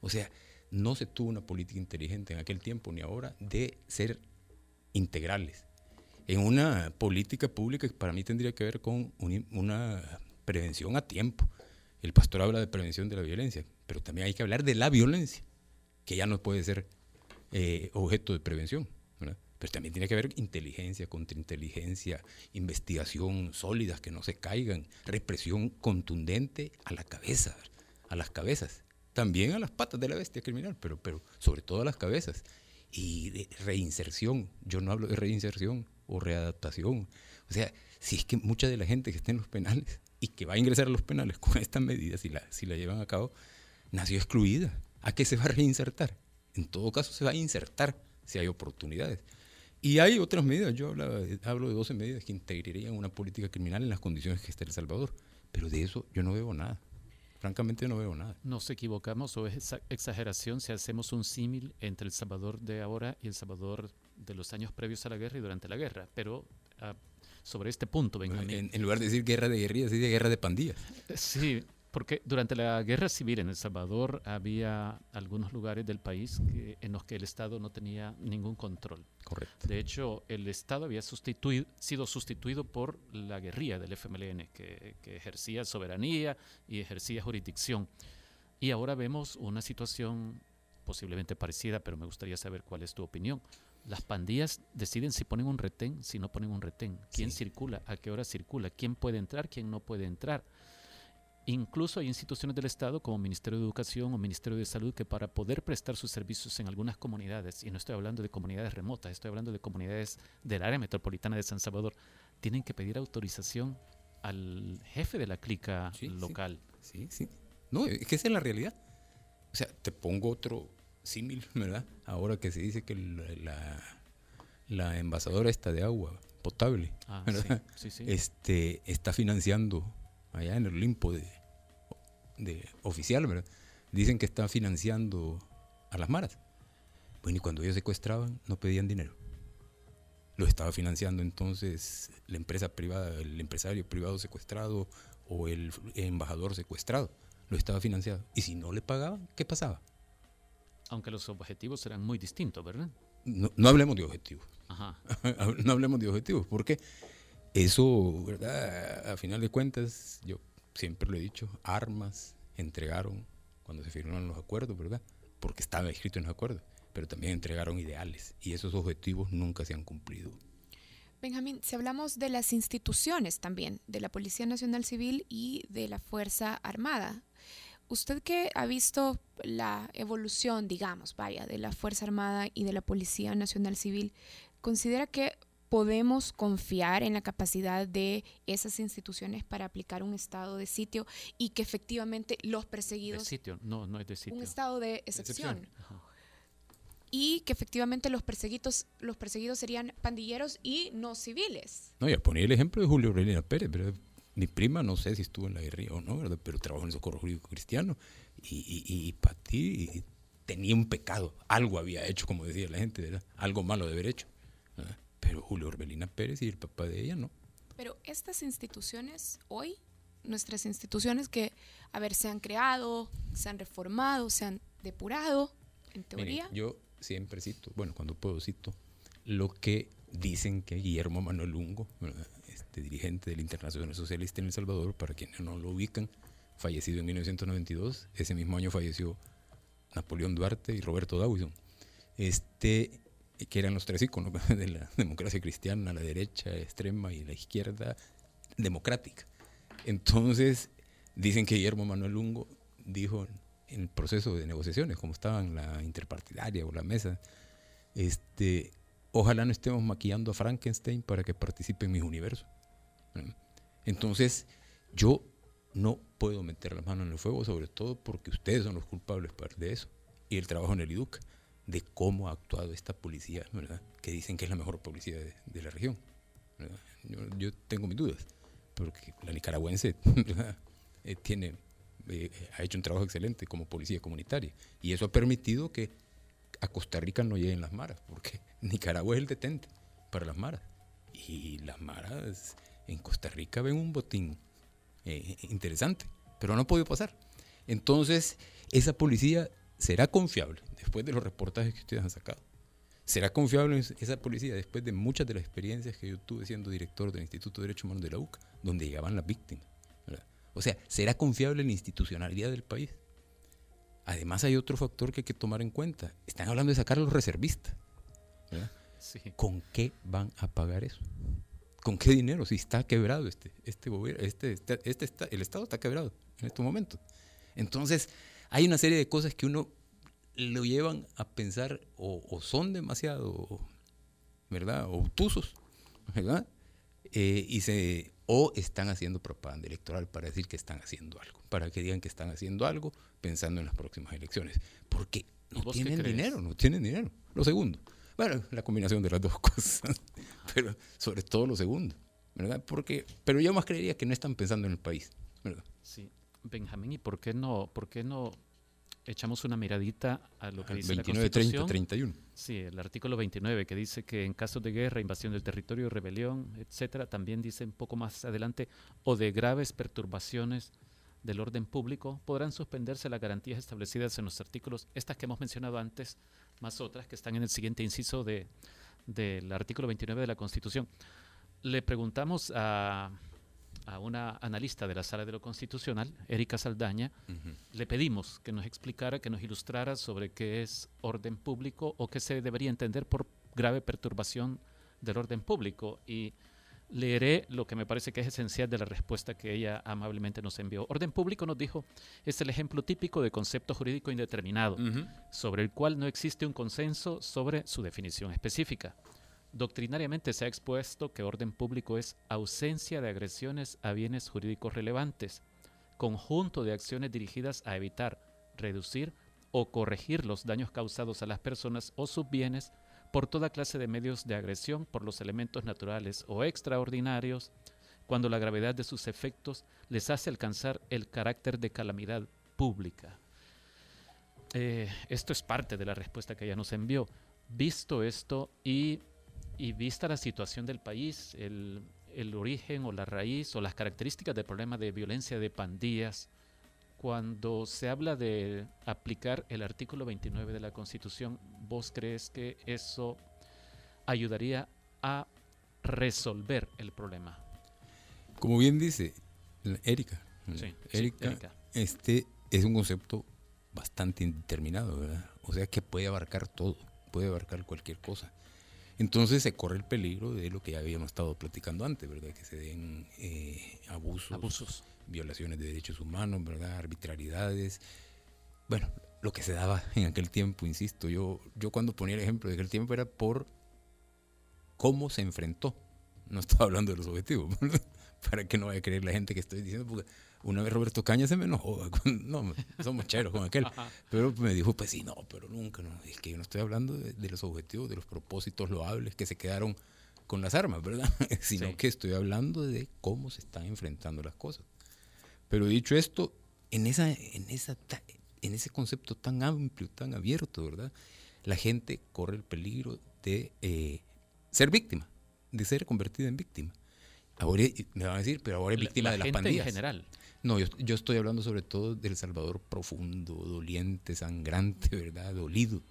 [0.00, 0.30] O sea,
[0.70, 4.18] no se tuvo una política inteligente en aquel tiempo ni ahora de ser
[4.92, 5.64] integrales.
[6.26, 10.20] En una política pública que para mí tendría que ver con un- una
[10.52, 11.48] prevención a tiempo.
[12.02, 14.90] El pastor habla de prevención de la violencia, pero también hay que hablar de la
[14.90, 15.42] violencia,
[16.04, 16.86] que ya no puede ser
[17.52, 18.86] eh, objeto de prevención.
[19.18, 19.38] ¿verdad?
[19.58, 26.72] Pero también tiene que haber inteligencia, contrainteligencia, investigación sólidas que no se caigan, represión contundente
[26.84, 27.56] a la cabeza,
[28.10, 28.84] a las cabezas,
[29.14, 32.44] también a las patas de la bestia criminal, pero, pero sobre todo a las cabezas.
[32.90, 37.08] Y de reinserción, yo no hablo de reinserción o readaptación.
[37.48, 40.28] O sea, si es que mucha de la gente que está en los penales y
[40.28, 43.00] que va a ingresar a los penales con estas medidas, si la, si la llevan
[43.00, 43.32] a cabo,
[43.90, 44.72] nació excluida.
[45.00, 46.16] ¿A qué se va a reinsertar?
[46.54, 49.18] En todo caso, se va a insertar si hay oportunidades.
[49.80, 50.90] Y hay otras medidas, yo
[51.44, 54.70] hablo de 12 medidas que integrarían una política criminal en las condiciones que está El
[54.70, 55.12] Salvador,
[55.50, 56.78] pero de eso yo no veo nada.
[57.40, 58.36] Francamente no veo nada.
[58.44, 63.18] Nos equivocamos o es exa- exageración si hacemos un símil entre El Salvador de ahora
[63.20, 66.08] y El Salvador de los años previos a la guerra y durante la guerra.
[66.14, 66.46] Pero
[66.78, 66.94] ah,
[67.42, 68.50] sobre este punto, Benjamín.
[68.50, 70.76] En, en lugar de decir guerra de guerrillas, dice guerra de pandillas.
[71.14, 76.78] Sí, porque durante la guerra civil en El Salvador había algunos lugares del país que-
[76.80, 79.04] en los que el Estado no tenía ningún control.
[79.24, 79.68] Correcto.
[79.68, 85.16] De hecho, el Estado había sustituido, sido sustituido por la guerrilla del FMLN, que, que
[85.16, 87.86] ejercía soberanía y ejercía jurisdicción.
[88.58, 90.40] Y ahora vemos una situación
[90.84, 93.40] posiblemente parecida, pero me gustaría saber cuál es tu opinión.
[93.84, 96.98] Las pandillas deciden si ponen un retén, si no ponen un retén.
[97.12, 97.38] ¿Quién Sí.
[97.38, 97.82] circula?
[97.86, 98.70] ¿A qué hora circula?
[98.70, 99.48] ¿Quién puede entrar?
[99.48, 100.44] ¿Quién no puede entrar?
[101.46, 105.26] Incluso hay instituciones del Estado como Ministerio de Educación o Ministerio de Salud que para
[105.26, 109.30] poder prestar sus servicios en algunas comunidades, y no estoy hablando de comunidades remotas, estoy
[109.30, 111.96] hablando de comunidades del área metropolitana de San Salvador,
[112.40, 113.76] tienen que pedir autorización
[114.22, 116.14] al jefe de la clica Sí, sí.
[116.14, 116.60] local.
[116.80, 117.28] Sí, sí.
[117.72, 118.74] No, es que esa es la realidad.
[119.52, 120.70] O sea, te pongo otro
[121.02, 121.84] símil, ¿verdad?
[122.04, 123.82] Ahora que se dice que la,
[124.68, 127.62] la, envasadora esta de agua potable, Ah, ¿verdad?
[127.76, 128.10] sí, sí, sí.
[128.12, 129.84] Este, está financiando
[130.32, 131.24] allá en el Olimpo de,
[132.38, 133.44] de oficial, ¿verdad?
[133.92, 135.38] Dicen que está financiando
[135.90, 136.38] a las maras.
[137.22, 139.14] Bueno, y cuando ellos secuestraban, no pedían dinero.
[140.36, 144.88] Lo estaba financiando entonces la empresa privada, el empresario privado secuestrado
[145.28, 147.10] o el embajador secuestrado.
[147.50, 148.24] Lo estaba financiando.
[148.34, 149.80] Y si no le pagaban, ¿qué pasaba?
[150.92, 152.90] Aunque los objetivos eran muy distintos, ¿verdad?
[153.24, 154.46] No, no hablemos de objetivos.
[154.68, 155.00] Ajá.
[155.64, 156.78] no hablemos de objetivos, porque
[157.54, 159.10] eso, ¿verdad?
[159.10, 160.38] A final de cuentas, yo
[160.74, 163.26] siempre lo he dicho, armas entregaron
[163.62, 165.00] cuando se firmaron los acuerdos, ¿verdad?
[165.40, 166.62] Porque estaba escrito en los acuerdos.
[166.92, 170.30] pero también entregaron ideales y esos objetivos nunca se han cumplido.
[171.22, 175.98] Benjamín, si hablamos de las instituciones también, de la Policía Nacional Civil y de la
[175.98, 177.22] Fuerza Armada,
[177.92, 182.80] ¿usted qué ha visto la evolución, digamos, vaya, de la Fuerza Armada y de la
[182.80, 184.14] Policía Nacional Civil,
[184.62, 185.36] ¿considera que
[185.68, 191.50] podemos confiar en la capacidad de esas instituciones para aplicar un estado de sitio y
[191.50, 193.24] que efectivamente los perseguidos...
[193.24, 194.34] De sitio, no, no es de sitio.
[194.34, 195.68] Un estado de excepción.
[197.10, 201.94] Y que efectivamente los perseguidos, los perseguidos serían pandilleros y no civiles.
[202.00, 203.92] No, ya ponía el ejemplo de Julio Aurelio Pérez, pero
[204.34, 206.38] mi prima no sé si estuvo en la guerrilla o no, ¿verdad?
[206.42, 207.96] pero trabajó en el socorro jurídico cristiano
[208.42, 210.04] y, y, y para ti
[210.46, 213.22] tenía un pecado, algo había hecho, como decía la gente, ¿verdad?
[213.36, 214.26] algo malo de haber hecho.
[214.76, 214.96] ¿verdad?
[215.20, 217.30] Pero Julio Orbelina Pérez y el papá de ella no.
[217.76, 219.76] Pero estas instituciones hoy,
[220.24, 221.52] nuestras instituciones que,
[221.92, 225.52] a ver, se han creado, se han reformado, se han depurado,
[225.94, 226.48] en teoría.
[226.52, 228.72] Yo siempre cito, bueno, cuando puedo cito,
[229.24, 231.86] lo que dicen que Guillermo Manuel Lungo,
[232.72, 236.08] este dirigente del Internacional Socialista en El Salvador, para quienes no lo ubican,
[236.56, 239.14] fallecido en 1992, ese mismo año falleció
[239.94, 241.52] Napoleón Duarte y Roberto Dawson.
[242.16, 243.02] Este,
[243.50, 247.94] que eran los tres iconos de la democracia cristiana, la derecha extrema y la izquierda
[248.56, 249.26] democrática.
[249.84, 250.70] Entonces,
[251.14, 252.48] dicen que Guillermo Manuel Lungo
[252.86, 253.26] dijo
[253.68, 257.20] en el proceso de negociaciones, como estaban la interpartidaria o la mesa,
[257.94, 258.70] este,
[259.12, 262.46] ojalá no estemos maquillando a Frankenstein para que participe en mis universos.
[263.84, 264.46] Entonces,
[264.94, 265.22] yo
[265.74, 269.32] no puedo meter la mano en el fuego, sobre todo porque ustedes son los culpables
[269.56, 269.88] de eso,
[270.28, 271.20] y el trabajo en el IDUC
[271.66, 273.80] de cómo ha actuado esta policía, ¿verdad?
[274.00, 275.96] que dicen que es la mejor policía de, de la región.
[277.04, 278.26] Yo, yo, tengo mis dudas,
[278.74, 279.94] porque la nicaragüense
[281.04, 281.54] eh, tiene,
[282.08, 285.90] eh, ha hecho un trabajo excelente como policía comunitaria, y eso ha permitido que
[286.62, 289.68] a Costa Rica no lleguen las maras, porque Nicaragua es el detente
[290.10, 290.62] para las maras,
[291.12, 294.38] y las maras en Costa Rica ven un botín
[295.04, 296.06] eh, interesante,
[296.40, 297.14] pero no ha podido pasar.
[297.66, 298.38] Entonces,
[298.70, 302.40] esa policía será confiable después de los reportajes que ustedes han sacado.
[303.04, 307.10] ¿Será confiable esa policía después de muchas de las experiencias que yo tuve siendo director
[307.10, 309.66] del Instituto de Derechos Humanos de la UCA, donde llegaban las víctimas?
[310.54, 312.94] O sea, ¿será confiable la institucionalidad del país?
[314.04, 316.14] Además hay otro factor que hay que tomar en cuenta.
[316.26, 317.74] Están hablando de sacar a los reservistas.
[318.98, 319.20] Sí.
[319.36, 321.00] ¿Con qué van a pagar eso?
[321.82, 322.44] ¿Con qué dinero?
[322.44, 326.46] Si está quebrado este, este gobierno, este, este, este está, el Estado está quebrado en
[326.46, 327.00] estos momentos.
[327.56, 328.08] Entonces,
[328.50, 329.68] hay una serie de cosas que uno
[330.36, 333.60] lo llevan a pensar o, o son demasiado,
[334.50, 334.86] ¿verdad?
[334.88, 335.54] Obtusos,
[336.14, 336.46] ¿verdad?
[337.12, 341.70] Eh, y se, o están haciendo propaganda electoral para decir que están haciendo algo, para
[341.70, 342.90] que digan que están haciendo algo
[343.20, 347.10] pensando en las próximas elecciones, porque no tienen dinero, no tienen dinero.
[347.34, 347.78] Lo segundo,
[348.16, 349.82] bueno, la combinación de las dos cosas,
[350.54, 351.94] pero sobre todo lo segundo,
[352.34, 352.64] ¿verdad?
[352.64, 355.10] Porque, pero yo más creería que no están pensando en el país,
[355.44, 355.64] ¿verdad?
[355.82, 356.10] Sí,
[356.42, 358.32] Benjamín, ¿y por qué no, por qué no
[359.04, 361.66] echamos una miradita a lo que dice 29, la Constitución.
[361.66, 362.12] 30, 31.
[362.34, 366.52] Sí, el artículo 29 que dice que en casos de guerra, invasión del territorio, rebelión,
[366.58, 368.68] etcétera, también dice un poco más adelante
[369.04, 370.72] o de graves perturbaciones
[371.22, 375.78] del orden público, podrán suspenderse las garantías establecidas en los artículos, estas que hemos mencionado
[375.78, 376.18] antes,
[376.60, 378.48] más otras que están en el siguiente inciso de,
[379.06, 380.88] del artículo 29 de la Constitución.
[381.62, 383.10] Le preguntamos a
[383.86, 387.56] a una analista de la Sala de lo Constitucional, Erika Saldaña, uh -huh.
[387.72, 392.20] le pedimos que nos explicara, que nos ilustrara sobre qué es orden público o qué
[392.20, 394.58] se debería entender por grave perturbación
[395.00, 396.00] del orden público.
[396.06, 396.32] Y
[396.92, 400.58] leeré lo que me parece que es esencial de la respuesta que ella amablemente nos
[400.58, 400.86] envió.
[400.88, 401.84] Orden público, nos dijo,
[402.24, 405.08] es el ejemplo típico de concepto jurídico indeterminado, uh -huh.
[405.32, 408.94] sobre el cual no existe un consenso sobre su definición específica.
[409.52, 415.42] Doctrinariamente se ha expuesto que orden público es ausencia de agresiones a bienes jurídicos relevantes,
[415.98, 418.18] conjunto de acciones dirigidas a evitar,
[418.56, 419.12] reducir
[419.50, 422.72] o corregir los daños causados a las personas o sus bienes
[423.12, 427.52] por toda clase de medios de agresión por los elementos naturales o extraordinarios,
[428.06, 432.26] cuando la gravedad de sus efectos les hace alcanzar el carácter de calamidad
[432.56, 433.18] pública.
[434.54, 437.06] Eh, esto es parte de la respuesta que ella nos envió.
[437.48, 439.00] Visto esto y
[439.58, 441.82] y vista la situación del país, el,
[442.14, 446.28] el, origen o la raíz o las características del problema de violencia de pandillas,
[446.96, 451.38] cuando se habla de aplicar el artículo 29 de la Constitución,
[451.68, 453.16] ¿vos crees que eso
[454.06, 454.68] ayudaría
[455.02, 455.26] a
[455.82, 457.36] resolver el problema?
[458.38, 459.14] Como bien dice
[459.82, 460.22] Erika,
[460.54, 461.52] sí, Erika, sí, Erika.
[461.74, 463.24] este es un concepto
[463.72, 465.28] bastante indeterminado, ¿verdad?
[465.42, 466.76] O sea que puede abarcar todo,
[467.10, 468.32] puede abarcar cualquier cosa.
[468.98, 472.32] Entonces se corre el peligro de lo que ya habíamos estado platicando antes, ¿verdad?
[472.32, 474.84] Que se den eh, abusos, Abusos.
[475.06, 476.76] violaciones de derechos humanos, ¿verdad?
[476.76, 477.80] Arbitrariedades.
[478.68, 478.90] Bueno,
[479.22, 482.54] lo que se daba en aquel tiempo, insisto, yo, yo cuando ponía el ejemplo de
[482.54, 483.46] aquel tiempo era por
[484.76, 485.74] cómo se enfrentó.
[486.28, 487.56] No estaba hablando de los objetivos,
[488.30, 490.08] para que no vaya a creer la gente que estoy diciendo, porque
[490.44, 493.66] una vez Roberto Caña se me enojó, con- no, somos cheros con aquel,
[494.10, 496.94] pero me dijo, pues sí, no, pero nunca, no, es que yo no estoy hablando
[496.98, 499.76] de, de los objetivos, de los propósitos loables que se quedaron
[500.26, 501.12] con las armas, ¿verdad?
[501.40, 501.74] Sino Sí.
[501.74, 504.64] que estoy hablando de cómo se están enfrentando las cosas.
[505.48, 506.32] Pero dicho esto,
[506.70, 507.76] en, esa, en, esa,
[508.40, 510.90] en ese concepto tan amplio, tan abierto, ¿verdad?
[511.44, 514.00] La gente corre el peligro de eh,
[514.50, 515.06] ser víctima,
[515.50, 516.72] de ser convertida en víctima.
[517.36, 517.64] Ahora
[517.94, 519.66] me van a decir, pero ahora es La- víctima la de las gente pandillas.
[519.66, 520.06] en general.
[520.42, 525.34] No, yo, yo estoy hablando sobre todo del Salvador profundo, doliente, sangrante, ¿verdad?
[525.34, 525.82] Dolido,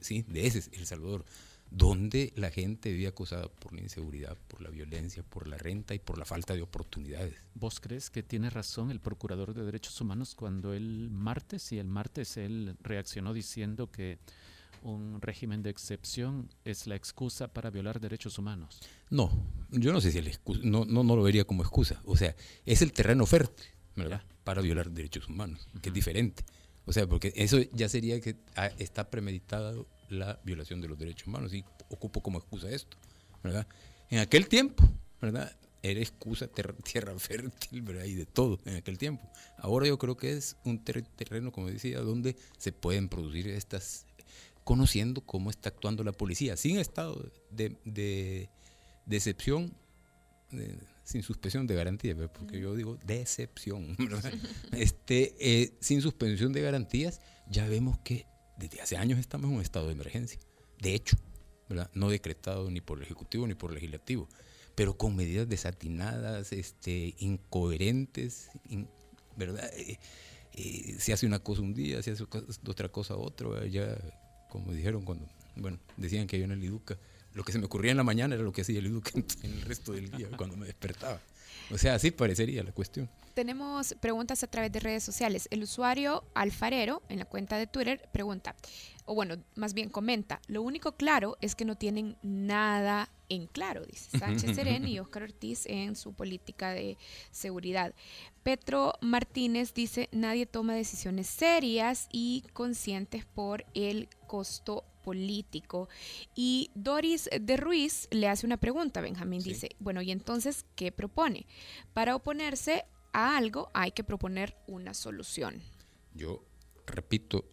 [0.00, 0.22] ¿sí?
[0.28, 1.24] De ese es El Salvador,
[1.70, 6.00] donde la gente vive acosada por la inseguridad, por la violencia, por la renta y
[6.00, 7.34] por la falta de oportunidades.
[7.54, 11.86] ¿Vos crees que tiene razón el Procurador de Derechos Humanos cuando el martes, y el
[11.86, 14.18] martes él reaccionó diciendo que
[14.82, 18.80] un régimen de excepción es la excusa para violar derechos humanos?
[19.10, 19.30] No,
[19.70, 22.00] yo no sé si el excu- no, no, no lo vería como excusa.
[22.04, 22.34] O sea,
[22.64, 23.66] es el terreno fértil,
[24.04, 24.22] ¿verdad?
[24.44, 26.44] Para violar derechos humanos, que es diferente.
[26.86, 29.74] O sea, porque eso ya sería que ah, está premeditada
[30.08, 32.96] la violación de los derechos humanos y ocupo como excusa esto,
[33.44, 33.66] ¿verdad?
[34.10, 34.82] En aquel tiempo,
[35.20, 35.54] ¿verdad?
[35.82, 38.04] Era excusa ter- tierra fértil, ¿verdad?
[38.04, 39.22] Y de todo en aquel tiempo.
[39.58, 44.04] Ahora yo creo que es un ter- terreno, como decía, donde se pueden producir estas,
[44.64, 48.48] conociendo cómo está actuando la policía, sin estado de, de,
[49.06, 49.72] de excepción,
[50.50, 50.76] de-
[51.10, 52.32] sin suspensión de garantía, ¿verdad?
[52.32, 54.32] porque yo digo decepción, ¿verdad?
[54.72, 59.62] este, eh, sin suspensión de garantías, ya vemos que desde hace años estamos en un
[59.62, 60.38] estado de emergencia,
[60.80, 61.16] de hecho,
[61.68, 61.90] ¿verdad?
[61.94, 64.28] no decretado ni por el Ejecutivo ni por el Legislativo,
[64.74, 68.88] pero con medidas desatinadas, este, incoherentes, in-
[69.36, 69.70] ¿verdad?
[69.76, 69.98] Eh,
[70.52, 72.24] eh, se hace una cosa un día, se hace
[72.66, 73.96] otra cosa otro, ya
[74.48, 76.98] como dijeron cuando, bueno, decían que yo en el IDUCA,
[77.34, 79.12] lo que se me ocurría en la mañana era lo que hacía el IDUCA
[79.42, 81.20] en el resto del día cuando me despertaba.
[81.72, 83.08] O sea, así parecería la cuestión.
[83.34, 85.46] Tenemos preguntas a través de redes sociales.
[85.52, 88.56] El usuario Alfarero en la cuenta de Twitter pregunta,
[89.04, 93.86] o bueno, más bien comenta, lo único claro es que no tienen nada en claro,
[93.86, 96.98] dice Sánchez Serén y Óscar Ortiz en su política de
[97.30, 97.94] seguridad.
[98.42, 105.88] Petro Martínez dice, nadie toma decisiones serias y conscientes por el costo político.
[106.34, 109.50] Y Doris de Ruiz le hace una pregunta, Benjamín Sí.
[109.50, 111.46] dice, bueno, ¿y entonces qué propone?
[111.92, 115.60] Para oponerse a algo hay que proponer una solución.
[116.14, 116.44] Yo
[116.86, 117.44] repito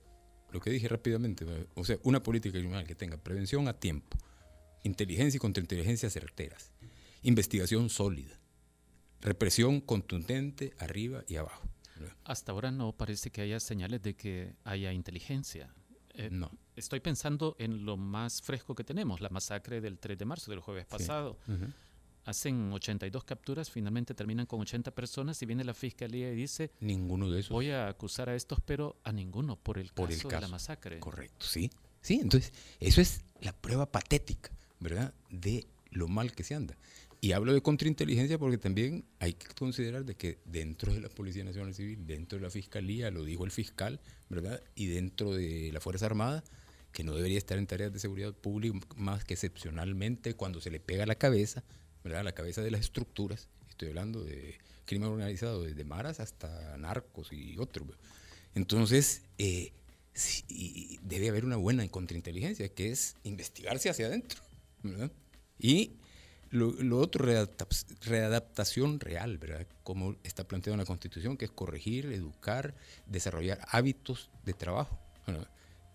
[0.52, 1.46] lo que dije rápidamente,
[1.76, 4.18] o sea, una política criminal que tenga prevención a tiempo,
[4.84, 6.72] inteligencia y contrainteligencia certeras,
[7.24, 8.40] investigación sólida,
[9.22, 11.68] represión contundente arriba y abajo.
[12.24, 15.74] Hasta ahora no parece que haya señales de que haya inteligencia.
[16.14, 16.52] Eh, No.
[16.78, 20.60] Estoy pensando en lo más fresco que tenemos, la masacre del 3 de marzo, del
[20.60, 21.40] jueves pasado.
[21.48, 21.66] Ujú.
[22.26, 27.32] Hacen 82 capturas, finalmente terminan con 80 personas y viene la fiscalía y dice, Ninguno
[27.32, 27.50] de esos.
[27.50, 30.48] voy a acusar a estos, pero a ninguno por el, Por el caso, de la
[30.50, 31.00] masacre.
[31.00, 31.72] Correcto, sí.
[32.02, 35.16] Sí, entonces, eso es la prueba patética, ¿verdad?
[35.32, 36.78] De lo mal que se anda.
[37.22, 41.44] Y hablo de contrainteligencia porque también hay que considerar de que dentro de la Policía
[41.44, 44.00] Nacional Civil, dentro de la Fiscalía, lo dijo el fiscal,
[44.30, 44.62] ¿verdad?
[44.76, 46.44] Y dentro de la Fuerza Armada,
[46.98, 50.80] que no debería estar en tareas de seguridad pública más que excepcionalmente cuando se le
[50.80, 51.64] pega la cabeza,
[52.04, 52.24] ¿verdad?
[52.24, 53.50] La cabeza de las estructuras.
[53.70, 57.88] Estoy hablando de crimen organizado, desde maras hasta narcos y otros.
[58.56, 59.74] Entonces, eh,
[61.04, 64.42] debe haber una buena contrainteligencia, que es investigarse hacia adentro.
[64.82, 65.12] ¿verdad?
[65.60, 65.92] Y
[66.50, 67.68] lo, otro, readapta-
[68.06, 69.68] readaptación real, ¿verdad?
[69.84, 72.74] Como está planteado en la Constitución, que es corregir, educar,
[73.06, 74.98] desarrollar hábitos de trabajo.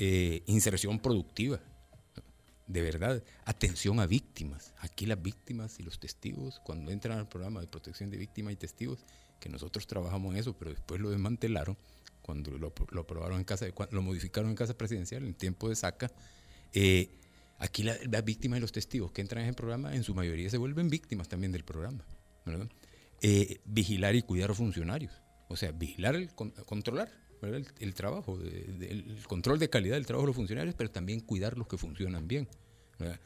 [0.05, 1.61] Eh, inserción productiva,
[2.67, 4.75] de verdad, atención a víctimas.
[4.79, 8.57] Aquí las víctimas y los testigos, cuando entran al programa de protección de víctimas y
[8.57, 8.99] testigos,
[9.39, 11.77] que nosotros trabajamos en eso, pero después lo desmantelaron,
[12.21, 16.11] cuando lo, aprobaron en casa, lo modificaron en casa presidencial en tiempo de saca,
[16.73, 17.09] eh,
[17.61, 20.51] aquí la- las víctimas y los testigos que entran en el programa, en su mayoría
[20.51, 22.05] se vuelven víctimas también del programa.
[22.45, 22.69] ¿verdad?
[23.21, 25.13] Eh, vigilar y cuidar a funcionarios,
[25.49, 27.09] o sea, vigilar, el, con- controlar.
[27.43, 30.91] El, el trabajo, de- de- el control de calidad del trabajo de los funcionarios, pero
[30.91, 32.49] también cuidar los que funcionan bien.
[32.99, 33.19] ¿verdad?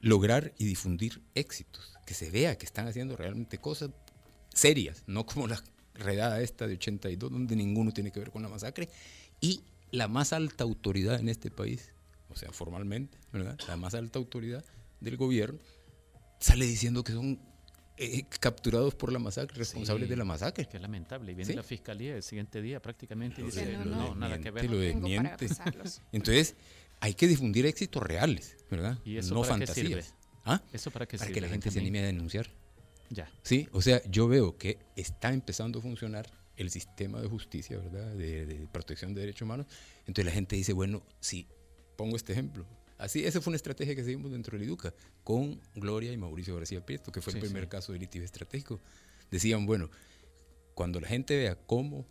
[0.00, 3.90] Lograr y difundir éxitos, que se vea que están haciendo realmente cosas
[4.52, 5.62] serias, no como la
[5.94, 8.88] redada esta de 82, donde ninguno tiene que ver con la masacre,
[9.40, 11.92] y la más alta autoridad en este país,
[12.30, 13.58] o sea, formalmente, ¿verdad?
[13.68, 14.64] La más alta autoridad
[15.00, 15.58] del gobierno
[16.40, 17.38] sale diciendo que son
[17.96, 20.66] eh, capturados por la masacre, responsables Sí, de la masacre.
[20.68, 21.32] Qué lamentable.
[21.32, 21.56] Y viene Sí.
[21.56, 24.70] la fiscalía el siguiente día prácticamente y dice, no, nada que ver.
[24.70, 25.46] lo desmiente.
[26.12, 26.54] Entonces,
[27.00, 28.98] hay que difundir éxitos reales, ¿verdad?
[29.04, 29.86] ¿Y eso no para qué fantasías.
[29.88, 30.04] sirve?
[30.44, 30.62] ¿Ah?
[30.72, 32.48] ¿Eso para qué Para sirve, que la gente se anime a denunciar.
[33.10, 33.30] Ya.
[33.42, 38.14] Sí, o sea, yo veo que está empezando a funcionar el sistema de justicia, ¿verdad?
[38.14, 39.66] De, de protección de derechos humanos.
[40.00, 41.46] Entonces la gente dice, bueno, si
[41.96, 42.64] pongo este ejemplo.
[43.02, 44.94] Así, esa fue una estrategia que seguimos dentro del IDUCA
[45.24, 47.68] con Gloria y Mauricio García Prieto, que fue Sí, el primer sí.
[47.68, 48.80] caso de litigio estratégico.
[49.30, 49.90] Decían, bueno,
[50.74, 52.06] cuando la gente vea cómo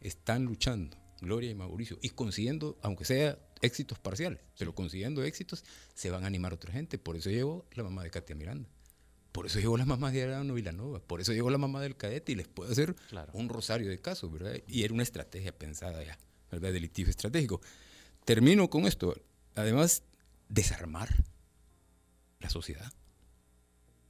[0.00, 5.62] están luchando Gloria y Mauricio y consiguiendo, aunque sea éxitos parciales, pero consiguiendo éxitos,
[5.94, 6.96] se van a animar otra gente.
[6.96, 8.68] Por eso llegó la mamá de Katia Miranda.
[9.32, 12.32] Por eso llegó la mamá de Arano Vilanova, por eso llegó la mamá del cadete
[12.32, 13.30] y les puede hacer Claro.
[13.34, 14.54] un rosario de casos, ¿verdad?
[14.66, 16.18] Y era una estrategia pensada ya,
[16.50, 16.72] ¿verdad?
[16.72, 17.60] De litigio estratégico.
[18.24, 19.14] Termino con esto.
[19.54, 20.02] Además,
[20.50, 21.08] desarmar
[22.40, 22.92] la sociedad.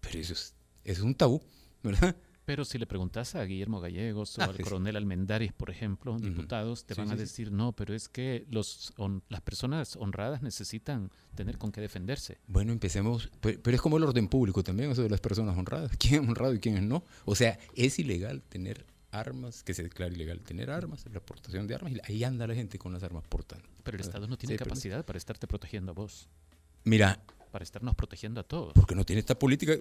[0.01, 1.41] Pero eso es, eso es un tabú,
[1.82, 2.16] ¿verdad?
[2.47, 6.18] Pero si le preguntas a Guillermo Gallegos o Ah, al sí, coronel Almendaris, por ejemplo,
[6.18, 8.93] diputados, te Sí, van sí, a decir, no, pero es que los,
[9.28, 12.38] las personas honradas necesitan tener con qué defenderse.
[12.49, 15.93] Bueno, empecemos, pero, pero es como el orden público también, eso de las personas honradas.
[15.99, 17.05] ¿Quién es honrado y quién es no?
[17.24, 21.74] O sea, es ilegal tener armas, que se declara ilegal tener armas, la aportación de
[21.74, 23.68] armas, y ahí anda la gente con las armas portando.
[23.82, 24.02] Pero el.
[24.02, 26.28] Estado no tiene Sí, pero- capacidad para estarte protegiendo a vos,
[26.84, 28.72] Mira, para estarnos protegiendo a todos.
[28.74, 29.76] porque no tiene esta política,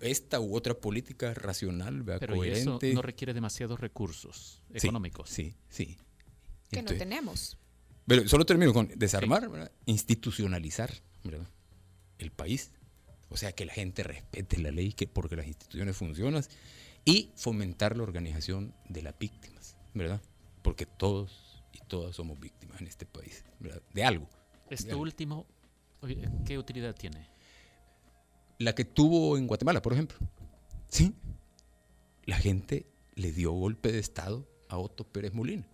[0.00, 2.20] esta u otra política racional, ¿verdad?
[2.20, 2.94] Pero y eso coherente.
[2.94, 5.30] no requiere demasiados recursos económicos.
[5.30, 5.96] Sí, sí.
[6.70, 7.56] Que no tenemos.
[8.06, 9.72] Pero solo termino con desarmar, ¿verdad?
[9.86, 10.92] institucionalizar
[11.24, 11.46] ¿verdad?
[12.18, 12.70] el país.
[13.28, 16.44] O sea, que la gente respete la ley, que porque las instituciones funcionan.
[17.06, 20.20] Y fomentar la organización de las víctimas, ¿verdad?
[20.62, 23.80] Porque todos y todas somos víctimas en este país, ¿verdad?
[23.94, 24.28] De algo.
[24.68, 25.46] Esto último,
[26.44, 27.30] ¿qué utilidad tiene?
[28.58, 30.18] La que tuvo en Guatemala, por ejemplo.
[30.88, 31.14] Sí.
[32.24, 35.64] La gente le dio golpe de Estado a Otto Pérez Molina,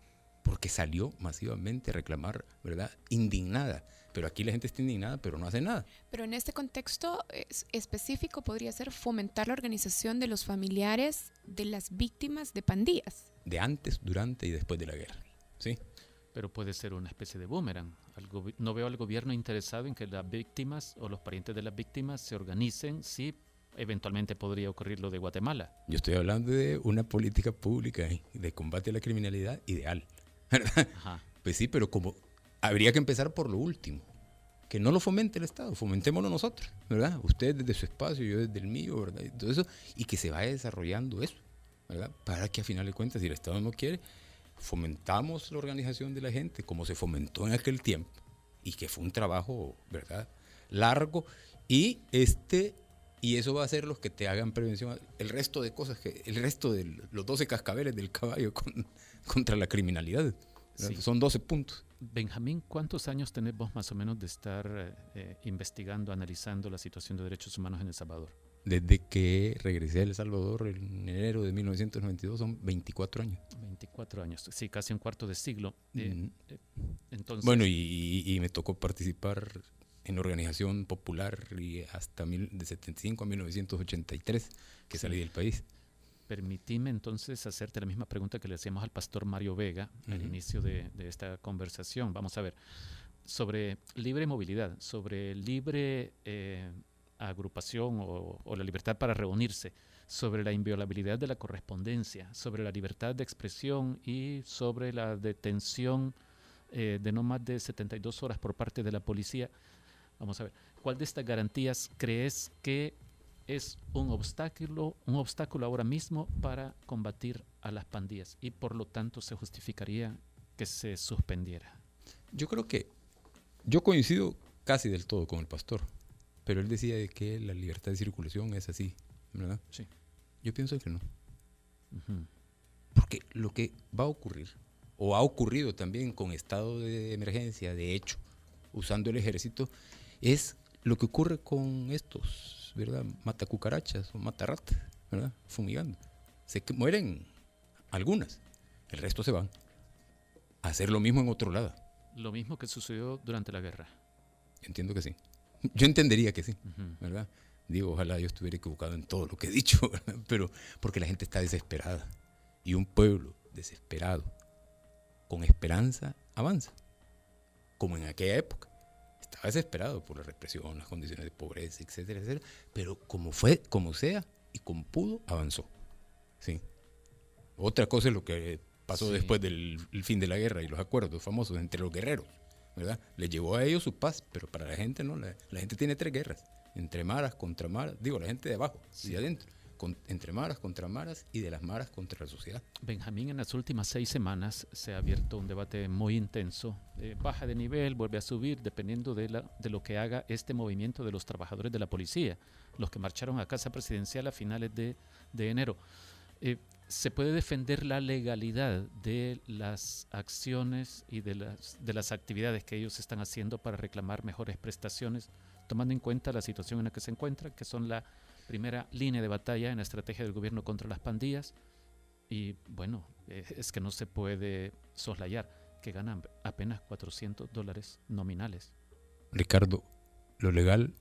[0.44, 2.90] porque salió masivamente a reclamar, ¿verdad?
[3.08, 3.86] Indignada.
[4.12, 5.86] Pero aquí la gente está indignada, pero no hace nada.
[6.10, 11.64] Pero en este contexto es- específico podría ser fomentar la organización de los familiares de
[11.64, 13.32] las víctimas de pandillas.
[13.44, 15.16] De antes, durante y después de la guerra.
[15.58, 15.78] ¿Sí?
[16.34, 17.94] Pero puede ser una especie de boomerang.
[18.58, 22.20] No veo al gobierno interesado en que las víctimas o los parientes de las víctimas
[22.20, 23.34] se organicen si
[23.76, 25.74] eventualmente podría ocurrir lo de Guatemala.
[25.88, 28.22] Yo estoy hablando de una política pública ¿eh?
[28.34, 30.06] de combate a la criminalidad ideal.
[30.50, 30.88] ¿verdad?
[30.96, 31.22] Ajá.
[31.42, 32.14] Pues sí, pero como
[32.62, 34.00] habría que empezar por lo último.
[34.70, 37.20] Que no lo fomente el Estado, fomentémoslo nosotros, ¿verdad?
[37.22, 39.22] Usted desde su espacio, yo desde el mío, ¿verdad?
[39.22, 41.34] Y todo eso, y que se vaya desarrollando eso,
[41.90, 42.10] ¿verdad?
[42.24, 44.00] Para que a final de cuentas, si el Estado no quiere,
[44.56, 48.08] fomentamos la organización de la gente, como se fomentó en aquel tiempo,
[48.64, 50.28] y que fue un trabajo, ¿verdad?
[50.70, 51.26] Largo,
[51.68, 52.74] y este
[53.20, 54.98] y eso va a ser los que te hagan prevención.
[55.18, 58.86] El resto de cosas, que el resto de los 12 cascabeles del caballo con-
[59.26, 60.34] contra la criminalidad.
[60.74, 60.96] Sí.
[60.96, 61.84] Son 12 puntos.
[62.10, 66.76] Benjamín, ¿cuántos años tenés vos más o menos de estar eh, eh, investigando, analizando la
[66.76, 68.28] situación de derechos humanos en El Salvador?
[68.64, 73.38] Desde que regresé a El Salvador en enero de 1992, son 24 años.
[73.60, 75.76] 24 años, sí, casi un cuarto de siglo.
[75.94, 76.28] Eh,
[77.12, 79.62] entonces, Bueno, y, me tocó participar
[80.04, 84.48] en organización popular y hasta mil, de 75 a 1983
[84.88, 85.62] que salí del país.
[86.32, 90.62] Permitime entonces hacerte la misma pregunta que le hacíamos al pastor Mario Vega al inicio
[90.62, 92.14] de, de esta conversación.
[92.14, 92.54] Vamos a ver,
[93.22, 96.72] sobre libre movilidad, sobre libre eh,
[97.18, 99.74] agrupación o, o la libertad para reunirse,
[100.06, 106.14] sobre la inviolabilidad de la correspondencia, sobre la libertad de expresión y sobre la detención
[106.70, 109.50] eh, de no más de 72 horas por parte de la policía.
[110.18, 112.94] Vamos a ver, ¿cuál de estas garantías crees que
[113.46, 118.86] es un obstáculo, un obstáculo ahora mismo para combatir a las pandillas y por lo
[118.86, 120.16] tanto se justificaría
[120.56, 121.78] que se suspendiera?
[122.32, 122.86] Yo creo que
[123.64, 124.34] yo coincido
[124.64, 125.82] casi del todo con el pastor,
[126.44, 128.94] pero él decía de que la libertad de circulación es así,
[129.32, 129.60] ¿verdad?
[129.70, 129.86] Sí.
[130.42, 131.00] Yo pienso que no.
[132.94, 134.48] Porque lo que va a ocurrir,
[134.96, 138.16] o ha ocurrido también con estado de emergencia, de hecho,
[138.72, 139.68] usando el ejército,
[140.20, 143.04] es lo que ocurre con estos, ¿verdad?
[143.24, 144.78] Mata cucarachas o mata ratas,
[145.10, 145.32] ¿verdad?
[145.46, 145.98] Fumigando.
[146.46, 147.26] Se que mueren
[147.90, 148.40] algunas,
[148.90, 149.48] el resto se van.
[150.62, 151.74] A hacer lo mismo en otro lado.
[152.16, 153.88] Lo mismo que sucedió durante la guerra.
[154.62, 155.14] Entiendo que sí.
[155.74, 156.56] Yo entendería que sí.
[157.00, 157.28] ¿verdad?
[157.68, 160.16] Digo, ojalá yo estuviera equivocado en todo lo que he dicho, ¿verdad?
[160.28, 160.50] pero
[160.80, 162.06] porque la gente está desesperada.
[162.64, 164.24] Y un pueblo desesperado,
[165.28, 166.72] con esperanza, avanza.
[167.78, 168.68] como en aquella época.
[169.32, 172.46] Estaba desesperado por la represión, las condiciones de pobreza, etcétera, etcétera.
[172.74, 175.66] Pero como fue, como sea y como pudo, avanzó.
[176.38, 176.60] Sí.
[177.56, 179.12] Otra cosa es lo que pasó Sí.
[179.14, 182.26] después del el fin de la guerra y los acuerdos famosos entre los guerreros,
[182.76, 183.00] ¿verdad?
[183.16, 185.16] Le llevó a ellos su paz, pero para la gente no.
[185.16, 188.80] La, la gente tiene tres guerras: entre maras, contra maras, digo, la gente de abajo
[189.02, 189.48] y de adentro.
[190.06, 192.62] Entre maras, contra maras y de las maras contra la sociedad.
[192.80, 196.76] Benjamín, en las últimas seis semanas se ha abierto un debate muy intenso.
[196.98, 200.54] Eh, baja de nivel, vuelve a subir, dependiendo de, la, de lo que haga este
[200.54, 202.38] movimiento de los trabajadores de la policía,
[202.78, 204.96] los que marcharon a Casa Presidencial a finales de,
[205.32, 205.76] de enero.
[206.40, 206.58] Eh,
[206.88, 212.76] ¿Se puede defender la legalidad de las acciones y de las, de las actividades que
[212.76, 215.30] ellos están haciendo para reclamar mejores prestaciones,
[215.68, 218.04] tomando en cuenta la situación en la que se encuentran, que son la
[218.46, 221.54] primera línea de batalla en la estrategia del gobierno contra las pandillas?
[222.28, 228.72] Y bueno, eh, es que no se puede soslayar que ganan apenas 400 dólares nominales.
[229.32, 229.82] Ricardo,
[230.38, 230.94] lo legal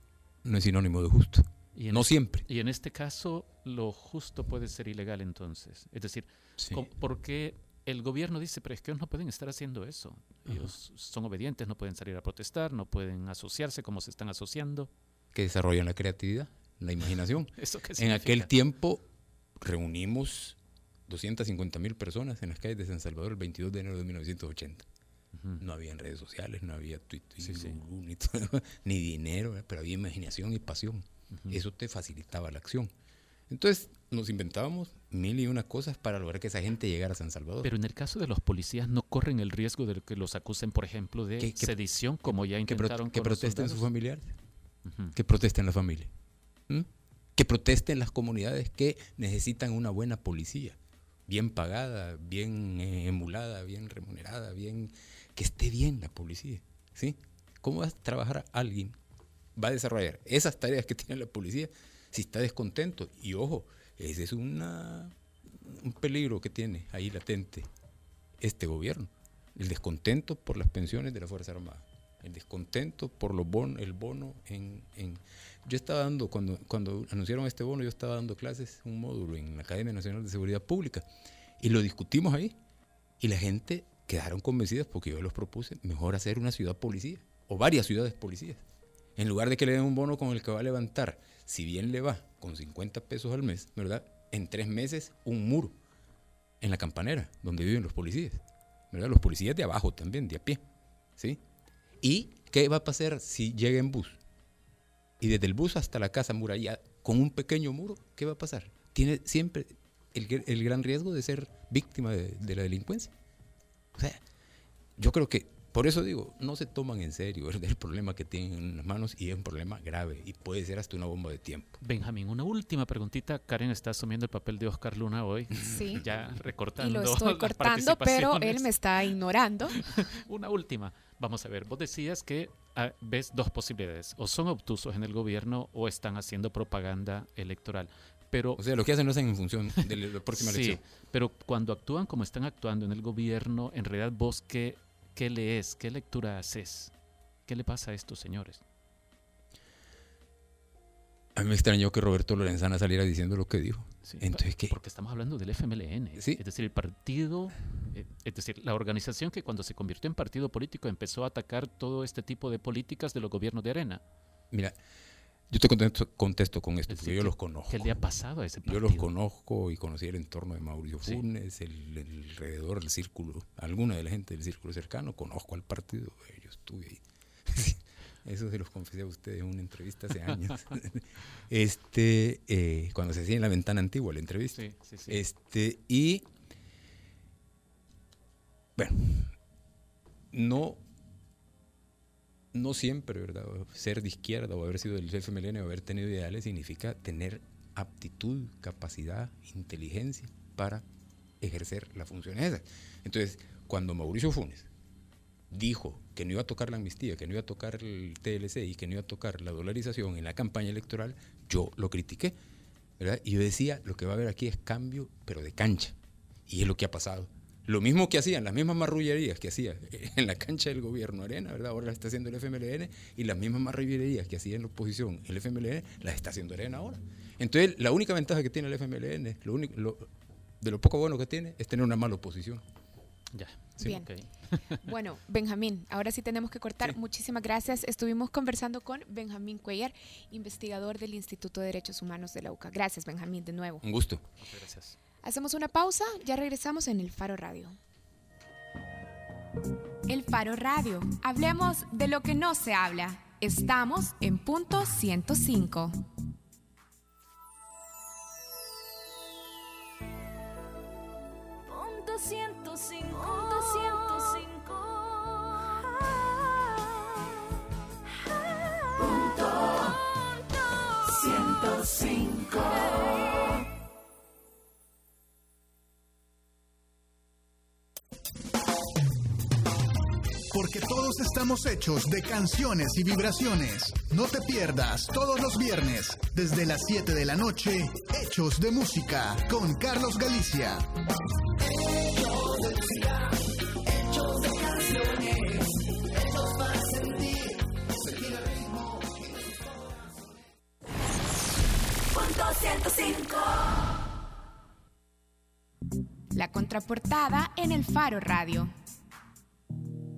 [0.44, 1.42] no es sinónimo de justo.
[1.74, 2.44] Y No siempre.
[2.48, 5.88] y en este caso, lo justo puede ser ilegal entonces.
[5.92, 6.26] Es decir,
[6.56, 6.74] Sí.
[7.00, 10.14] porque el gobierno dice, pero es que ellos no pueden estar haciendo eso.
[10.46, 14.90] Ellos son obedientes, no pueden salir a protestar, no pueden asociarse como se están asociando.
[15.32, 16.48] Que desarrollan la creatividad,
[16.82, 17.50] la imaginación.
[17.56, 19.00] ¿Eso qué En aquel tiempo
[19.60, 20.56] reunimos
[21.08, 24.84] 250 mil personas en las calles de San Salvador el 22 de enero de 1980.
[25.44, 25.48] Ujú.
[25.64, 27.68] No había redes sociales, no había Twitter, Sí, sí.
[27.90, 28.16] ni,
[28.84, 31.02] ni dinero, pero había imaginación y pasión.
[31.50, 32.90] Eso te facilitaba la acción.
[33.48, 37.30] Entonces nos inventábamos mil y una cosas para lograr que esa gente llegara a San
[37.30, 37.62] Salvador.
[37.62, 40.72] Pero en el caso de los policías no corren el riesgo de que los acusen,
[40.72, 43.68] por ejemplo, de Que- que- sedición, como ya que, pro- intentaron que con los protesten
[43.70, 44.22] sus familiares,
[44.86, 45.10] Ujú.
[45.14, 46.06] que protesten la familia,
[47.34, 50.76] que protesten las comunidades que necesitan una buena policía,
[51.26, 54.90] bien pagada, bien eh, emulada, bien remunerada, bien
[55.34, 56.60] que esté bien la policía,
[56.94, 57.16] ¿sí?
[57.60, 58.92] ¿Cómo va a trabajar alguien?
[59.62, 61.68] Va a desarrollar esas tareas que tiene la policía
[62.10, 63.08] si está descontento.
[63.22, 63.64] Y ojo,
[63.98, 65.14] ese es un
[66.00, 67.62] peligro que tiene ahí latente
[68.40, 69.08] este gobierno.
[69.56, 71.82] El descontento por las pensiones de la Fuerza Armada.
[72.22, 75.18] El descontento por los bonos, el bono en, en-
[75.66, 79.56] Yo estaba dando, cuando, cuando anunciaron este bono, yo estaba dando clases, un módulo en
[79.56, 81.04] la Academia Nacional de Seguridad Pública.
[81.60, 82.54] Y lo discutimos ahí.
[83.20, 87.18] Y la gente quedaron convencidas porque yo los propuse, mejor hacer una ciudad policía.
[87.48, 88.56] O varias ciudades policías.
[89.16, 91.64] En lugar de que le den un bono con el que va a levantar, si
[91.64, 94.04] bien le va con 50 pesos al mes, ¿verdad?
[94.32, 95.70] En tres meses, un muro
[96.60, 98.32] en la campanera, donde viven los policías.
[98.92, 99.08] ¿verdad?
[99.08, 100.58] Los policías de abajo también, de a pie.
[101.14, 101.38] ¿sí?
[102.02, 104.08] ¿Y qué va a pasar si llega en bus?
[105.20, 108.38] Y desde el bus hasta la casa muralla, con un pequeño muro, ¿qué va a
[108.38, 108.70] pasar?
[108.92, 109.66] Tiene siempre
[110.12, 113.12] el, el gran riesgo de ser víctima de, de la delincuencia.
[113.94, 114.20] O sea,
[114.98, 117.64] yo creo que, por eso digo, no se toman en serio ¿verdad?
[117.68, 120.78] el problema que tienen en las manos y es un problema grave y puede ser
[120.78, 121.78] hasta una bomba de tiempo.
[121.80, 123.38] Benjamín, una última preguntita.
[123.38, 126.00] Karen está asumiendo el papel de Oscar Luna hoy, Sí.
[126.04, 127.00] ya Y recortando.
[127.02, 129.68] lo estoy las cortando, pero él me está ignorando.
[130.28, 130.92] Una última.
[131.18, 134.14] Vamos a ver, vos decías que ah, ves dos posibilidades.
[134.18, 137.88] O son obtusos en el gobierno o están haciendo propaganda electoral.
[138.30, 140.80] Pero, O sea, lo que hacen lo hacen en función de la próxima sí, elección.
[141.10, 144.74] pero cuando actúan como están actuando en el gobierno, en realidad vos qué,
[145.14, 146.92] qué lees, qué lectura haces,
[147.46, 148.60] qué le pasa a estos señores.
[151.34, 153.84] A mí me extrañó que Roberto Lorenzana saliera diciendo lo que dijo.
[154.02, 154.68] Sí, Entonces, ¿qué?
[154.68, 156.20] Porque estamos hablando del FMLN.
[156.20, 156.36] Sí.
[156.38, 157.50] Es decir, el partido,
[157.94, 161.66] eh, es decir, la organización que cuando se convirtió en partido político empezó a atacar
[161.66, 164.02] todo este tipo de políticas de los gobiernos de arena.
[164.50, 164.74] Mira,
[165.52, 167.70] yo te contesto, contesto con esto, Es porque yo ¿qué- los conozco.
[167.70, 168.80] ¿Qué le ha pasado ese Yo partido?
[168.80, 171.14] los conozco y conocí el entorno de Mauricio Sí.
[171.14, 175.62] Funes, el, el alrededor del círculo, alguna de la gente del círculo cercano, conozco al
[175.62, 176.10] partido,
[176.42, 176.98] yo estuve ahí.
[178.24, 180.64] Eso se los confesé a ustedes en una entrevista hace años.
[181.50, 184.62] este, eh, cuando se hacía en la ventana antigua la entrevista.
[184.62, 185.10] Sí, sí, sí.
[185.16, 186.22] Este, y
[188.76, 188.96] bueno,
[190.32, 190.76] no,
[192.52, 193.44] no siempre, ¿verdad?
[193.72, 197.40] Ser de izquierda o haber sido del FMLN o haber tenido ideales significa tener
[197.74, 200.82] aptitud, capacidad, inteligencia para
[201.40, 202.62] ejercer las funciones esas.
[203.04, 204.66] Entonces, cuando Mauricio Funes
[205.50, 208.58] dijo que no iba a tocar la amnistía, que no iba a tocar el TLC
[208.58, 211.14] y que no iba a tocar la dolarización en la campaña electoral,
[211.48, 212.34] yo lo critiqué.
[212.98, 213.20] ¿verdad?
[213.24, 215.92] Y yo decía, lo que va a haber aquí es cambio, pero de cancha.
[216.46, 217.26] Y es lo que ha pasado.
[217.66, 219.76] Lo mismo que hacían, las mismas marrullerías que hacía
[220.16, 221.70] en la cancha del gobierno Arena, ¿verdad?
[221.70, 225.20] Ahora las está haciendo el FMLN, y las mismas marrullerías que hacía en la oposición
[225.26, 226.98] el FMLN, las está haciendo Arena ahora.
[227.38, 229.98] Entonces, la única ventaja que tiene el FMLN, lo único, lo-
[230.60, 232.60] de lo poco bueno que tiene, es tener una mala oposición.
[233.32, 233.48] Ya.
[233.76, 234.04] Sí, Bien.
[234.84, 236.94] Bueno, Benjamín, ahora sí tenemos que cortar.
[236.96, 237.84] Muchísimas gracias.
[237.84, 239.92] Estuvimos conversando con Benjamín Cuellar,
[240.30, 242.70] investigador del Instituto de Derechos Humanos de la UCA.
[242.70, 243.80] Gracias, Benjamín, de nuevo.
[243.82, 244.20] Un gusto.
[244.38, 244.98] Muchas gracias.
[245.22, 247.68] Hacemos una pausa, ya regresamos en el Faro Radio.
[250.08, 250.98] El Faro Radio.
[251.22, 253.16] Hablemos de lo que no se habla.
[253.40, 255.92] Estamos en punto 105.
[261.68, 263.08] Punto 105.
[263.08, 264.52] Punto 105.
[268.98, 269.48] Punto
[271.22, 273.31] 105.
[280.72, 283.92] Porque todos estamos hechos de canciones y vibraciones.
[284.10, 287.90] No te pierdas todos los viernes, desde las 7 de la noche,
[288.22, 290.78] Hechos de Música, con Carlos Galicia.
[302.14, 303.36] Punto 105.
[306.34, 308.70] La contraportada en el Faro Radio.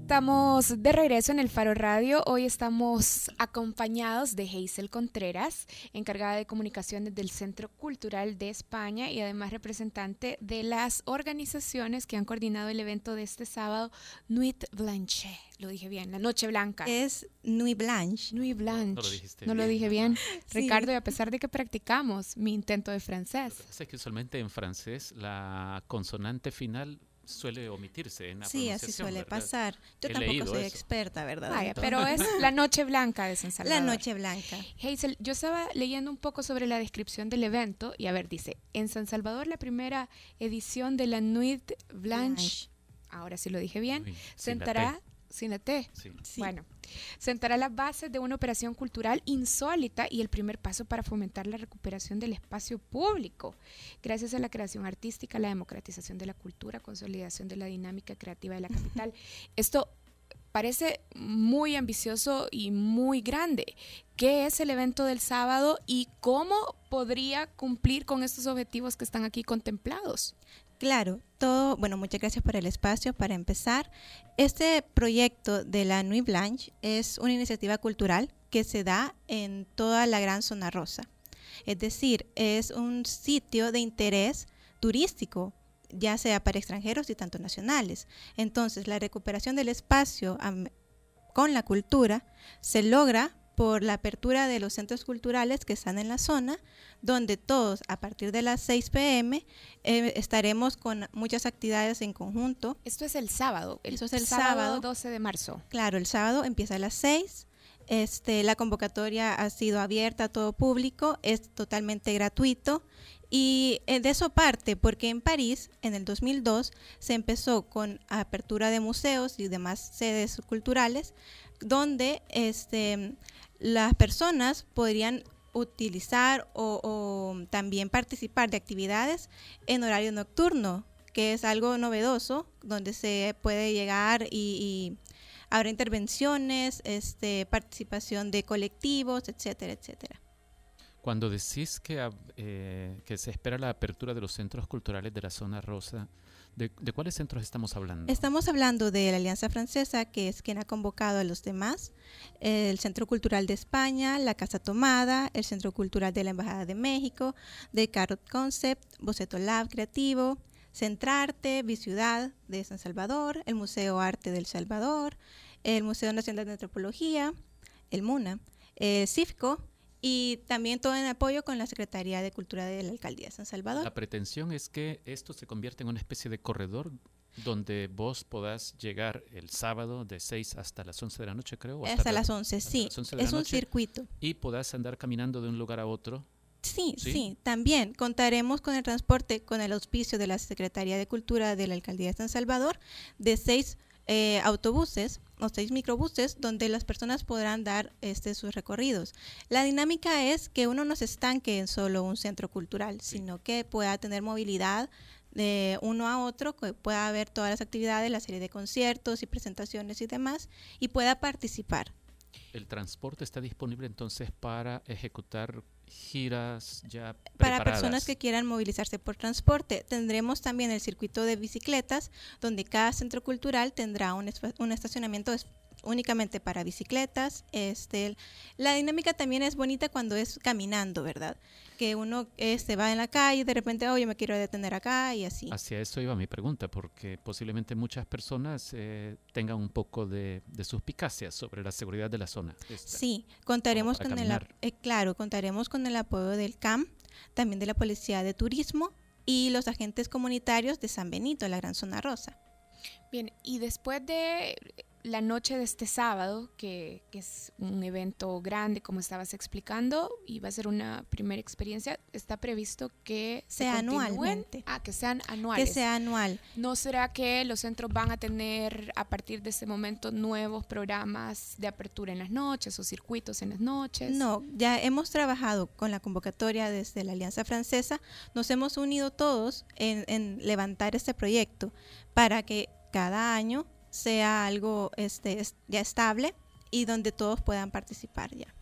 [0.04, 2.22] Estamos de regreso en el Faro Radio.
[2.26, 9.22] Hoy estamos acompañados de Hazel Contreras, encargada de comunicaciones del Centro Cultural de España y
[9.22, 13.90] además representante de las organizaciones que han coordinado el evento de este sábado,
[14.28, 15.40] Nuit Blanche.
[15.58, 16.84] Lo dije bien, la Noche Blanca.
[16.86, 18.36] Es Nuit Blanche.
[18.36, 18.92] Nuit Blanche.
[18.96, 19.70] No lo dijiste No lo bien.
[19.70, 20.18] dije bien.
[20.46, 20.60] Sí.
[20.60, 23.54] Ricardo, y a pesar de que practicamos mi intento de francés.
[23.54, 28.46] Lo que pasa es que usualmente en francés la consonante final suele omitirse en la
[28.46, 29.28] Sí, así suele ¿verdad?
[29.28, 29.78] pasar.
[30.00, 30.66] Yo He tampoco soy eso.
[30.66, 31.50] experta, ¿verdad?
[31.50, 33.80] Vaya, pero es la Noche Blanca de San Salvador.
[33.80, 34.58] La Noche Blanca.
[34.82, 38.56] Hazel, yo estaba leyendo un poco sobre la descripción del evento y a ver, dice,
[38.72, 40.08] en San Salvador la primera
[40.40, 42.68] edición de la Nuit Blanche, Blanche.
[43.10, 45.00] ahora sí lo dije bien, Uy, sentará,
[45.92, 46.12] Sí.
[46.22, 46.40] Sí.
[46.40, 46.64] bueno,
[47.18, 51.56] sentará las bases de una operación cultural insólita y el primer paso para fomentar la
[51.56, 53.54] recuperación del espacio público,
[54.02, 58.54] gracias a la creación artística, la democratización de la cultura, consolidación de la dinámica creativa
[58.54, 59.12] de la capital.
[59.56, 59.88] Esto
[60.54, 63.74] parece muy ambicioso y muy grande.
[64.14, 66.54] ¿Qué es el evento del sábado y cómo
[66.90, 70.36] podría cumplir con estos objetivos que están aquí contemplados?
[70.78, 73.14] Claro, todo, bueno, muchas gracias por el espacio.
[73.14, 73.90] Para empezar,
[74.36, 80.06] este proyecto de la Nuit Blanche es una iniciativa cultural que se da en toda
[80.06, 81.02] la Gran Zona Rosa.
[81.64, 84.48] Es decir, es un sitio de interés
[84.80, 85.54] turístico,
[85.90, 88.08] ya sea para extranjeros y tanto nacionales.
[88.36, 90.36] Entonces, la recuperación del espacio
[91.34, 92.26] con la cultura
[92.60, 96.58] se logra por la apertura de los centros culturales que están en la zona,
[97.02, 99.46] donde todos a partir de las 6 pm
[99.84, 102.76] eh, estaremos con muchas actividades en conjunto.
[102.84, 104.80] Esto es el sábado, el, Eso es el sábado, sábado.
[104.80, 105.62] 12 de marzo.
[105.68, 107.46] Claro, el sábado empieza a las 6.
[107.86, 112.82] Este, la convocatoria ha sido abierta a todo público, es totalmente gratuito
[113.28, 118.70] y eh, de eso parte porque en París en el 2002 se empezó con apertura
[118.70, 121.14] de museos y demás sedes culturales
[121.60, 123.16] donde este,
[123.58, 129.30] las personas podrían utilizar o, también participar de actividades
[129.66, 134.98] en horario nocturno, que es algo novedoso, donde se puede llegar y,
[135.50, 140.20] habrá intervenciones, este, participación de colectivos, etcétera, etcétera.
[141.00, 145.30] Cuando decís que, eh, que se espera la apertura de los centros culturales de la
[145.30, 146.08] zona rosa,
[146.56, 148.12] ¿de, cuáles centros estamos hablando?
[148.12, 151.92] Estamos hablando de la Alianza Francesa, que es quien ha convocado a los demás,
[152.40, 156.74] el Centro Cultural de España, la Casa Tomada, el Centro Cultural de la Embajada de
[156.74, 157.34] México,
[157.72, 160.38] de Carrot Concept, Boceto Lab Creativo,
[160.72, 165.16] Centrarte, Biciudad de San Salvador, el Museo Arte del Salvador,
[165.62, 167.32] el Museo Nacional de Antropología,
[167.90, 168.40] el MUNA,
[168.76, 169.73] el CIFCO
[170.06, 173.46] y también todo en apoyo con la Secretaría de Cultura de la Alcaldía de San
[173.46, 173.84] Salvador.
[173.84, 176.92] La pretensión es que esto se convierta en una especie de corredor
[177.42, 181.86] donde vos podás llegar el sábado de 6 hasta las 11 de la noche, creo.
[181.86, 182.84] Hasta la- las 11, hasta sí.
[182.84, 184.06] las 11 de Es un noche, circuito.
[184.20, 186.22] Y podás andar caminando de un lugar a otro.
[186.60, 187.12] Sí, ¿Sí?
[187.12, 191.66] sí, también contaremos con el transporte, con el auspicio de la Secretaría de Cultura de
[191.66, 192.78] la Alcaldía de San Salvador,
[193.18, 199.14] de seis eh, autobuses o seis microbuses donde las personas podrán dar este, sus recorridos.
[199.48, 203.18] La dinámica es que uno no se estanque en solo un centro cultural, Sí.
[203.18, 204.90] sino que pueda tener movilidad
[205.32, 209.26] de uno a otro, que pueda haber todas las actividades, la serie de conciertos y
[209.26, 211.92] presentaciones y demás, y pueda participar.
[212.52, 219.16] El transporte está disponible entonces para ejecutar giras ya Para personas que quieran movilizarse por
[219.16, 222.10] transporte, tendremos también el circuito de bicicletas,
[222.40, 225.46] donde cada centro cultural tendrá un, un estacionamiento es-
[225.84, 227.44] únicamente para bicicletas.
[227.52, 228.16] Este,
[228.56, 231.36] la dinámica también es bonita cuando es caminando, ¿verdad?
[231.78, 235.14] Que uno este, va en la calle y de repente, oye, me quiero detener acá
[235.14, 235.48] y así.
[235.50, 240.64] Hacia eso iba mi pregunta, porque posiblemente muchas personas eh, tengan un poco de, de
[240.64, 242.54] suspicacia sobre la seguridad de la zona.
[242.68, 242.98] esta.
[242.98, 244.30] Sí, contaremos con el,
[244.62, 246.86] eh, claro, contaremos con el apoyo del CAM,
[247.34, 248.92] también de la Policía de Turismo
[249.26, 252.38] y los agentes comunitarios de San Benito, la Gran Zona Rosa.
[253.10, 254.56] Bien, y después de
[255.04, 260.40] la noche de este sábado, que, que es un evento grande, como estabas explicando, y
[260.40, 264.64] va a ser una primera experiencia, está previsto que se Sea anualmente.
[264.66, 265.68] Ah, que sean anuales.
[265.68, 266.40] Que sea anual.
[266.56, 271.54] ¿No será que los centros van a tener a partir de este momento nuevos programas
[271.58, 274.10] de apertura en las noches o circuitos en las noches?
[274.10, 278.00] No, ya hemos trabajado con la convocatoria desde la Alianza Francesa,
[278.34, 281.74] nos hemos unido todos en, en levantar este proyecto
[282.14, 286.34] para que cada año sea algo este, es- ya estable
[286.72, 288.52] y donde todos puedan participar ya.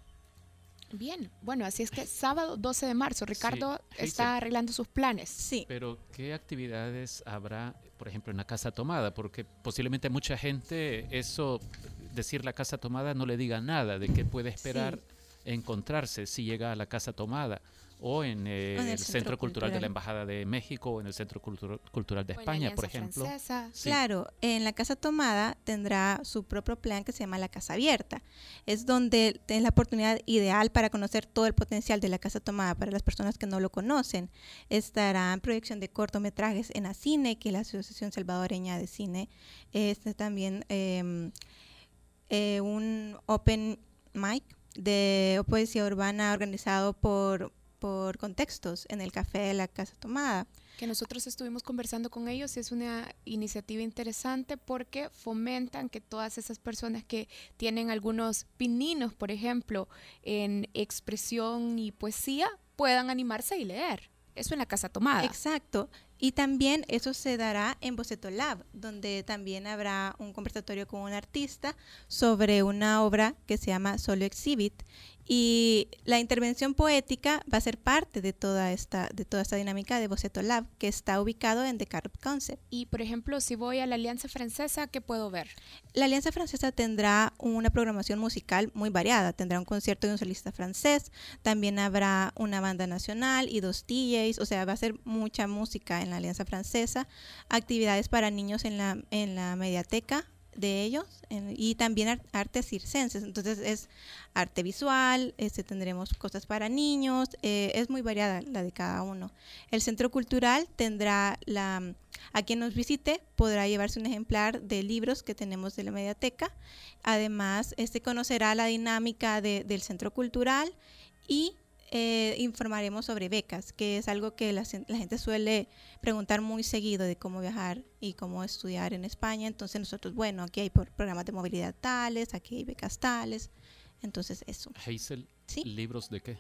[0.93, 5.31] Bien, bueno, así es que sábado 12 de marzo, Ricardo está arreglando sus planes.
[5.31, 9.15] Sí, Pero, ¿qué actividades habrá, por ejemplo, en la casa tomada?
[9.15, 11.61] Porque posiblemente mucha gente, eso,
[12.15, 14.99] decir la casa tomada, no le diga nada de qué puede esperar
[15.47, 17.63] encontrarse si llega a la casa tomada
[18.05, 21.01] o en eh, en el el Centro Centro Cultural de la Embajada de México o
[21.01, 23.27] en el Centro Cultu- Cultural de O en la España, por ejemplo.
[23.73, 23.89] Sí.
[23.89, 28.23] Claro, en la Casa Tomada tendrá su propio plan que se llama la Casa Abierta.
[28.67, 32.75] Es donde es la oportunidad ideal para conocer todo el potencial de la Casa Tomada
[32.75, 34.31] para las personas que no lo conocen.
[34.69, 39.29] Estará en proyección de cortometrajes en ACINE, que es la Asociación Salvadoreña de Cine.
[39.73, 41.31] Este también eh,
[42.31, 43.79] eh, un open
[44.15, 44.43] mic
[44.75, 50.47] de poesía urbana organizado por, por contextos en el café de la Casa Tomada.
[50.79, 56.61] que nosotros estuvimos conversando con ellos es una iniciativa interesante porque fomentan que todas esas
[56.61, 59.89] personas que tienen algunos pininos, por ejemplo,
[60.23, 64.11] en expresión y poesía, puedan animarse y leer.
[64.37, 65.25] Eso en la casa tomada.
[65.25, 65.91] Exacto.
[66.19, 71.13] Y también eso se dará en Boceto Lab, donde también habrá un conversatorio con un
[71.13, 71.77] artista
[72.07, 74.85] sobre una obra que se llama Solo Exhibit.
[75.27, 80.01] Y la intervención poética va a ser parte de toda esta, de toda esta dinámica
[80.01, 82.63] de Boceto Lab, que está ubicado en The Carrot Concept.
[82.71, 85.49] Y por ejemplo, si voy a la Alianza Francesa, ¿qué puedo ver?
[85.95, 89.33] La Alianza Francesa tendrá una programación musical muy variada.
[89.33, 91.13] Tendrá un concierto de un solista francés,
[91.43, 96.03] también habrá una banda nacional y dos DJs, o sea, va a ser mucha música
[96.03, 97.09] en la Alianza Francesa,
[97.49, 100.27] actividades para niños en la, en la mediateca
[100.57, 101.07] de ellos
[101.57, 103.23] y también ar- artes circenses.
[103.23, 103.89] Entonces es
[104.35, 109.31] arte visual, este, tendremos cosas para niños, eh, es muy variada la de cada uno.
[109.71, 111.95] El centro cultural tendrá la,
[112.33, 116.53] a quien nos visite podrá llevarse un ejemplar de libros que tenemos de la mediateca.
[117.03, 120.73] Además, este conocerá la dinámica de- del centro cultural
[121.29, 121.55] y
[121.95, 125.69] eh, informaremos sobre becas, que es algo que la, gente suele
[126.01, 129.47] preguntar muy seguido de cómo viajar y cómo estudiar en España.
[129.47, 133.51] Entonces nosotros, bueno, aquí hay por- programas de movilidad tales, aquí hay becas tales.
[134.01, 134.73] Entonces eso.
[134.87, 135.65] Hazel, Sí.
[135.65, 136.39] ¿libros de qué?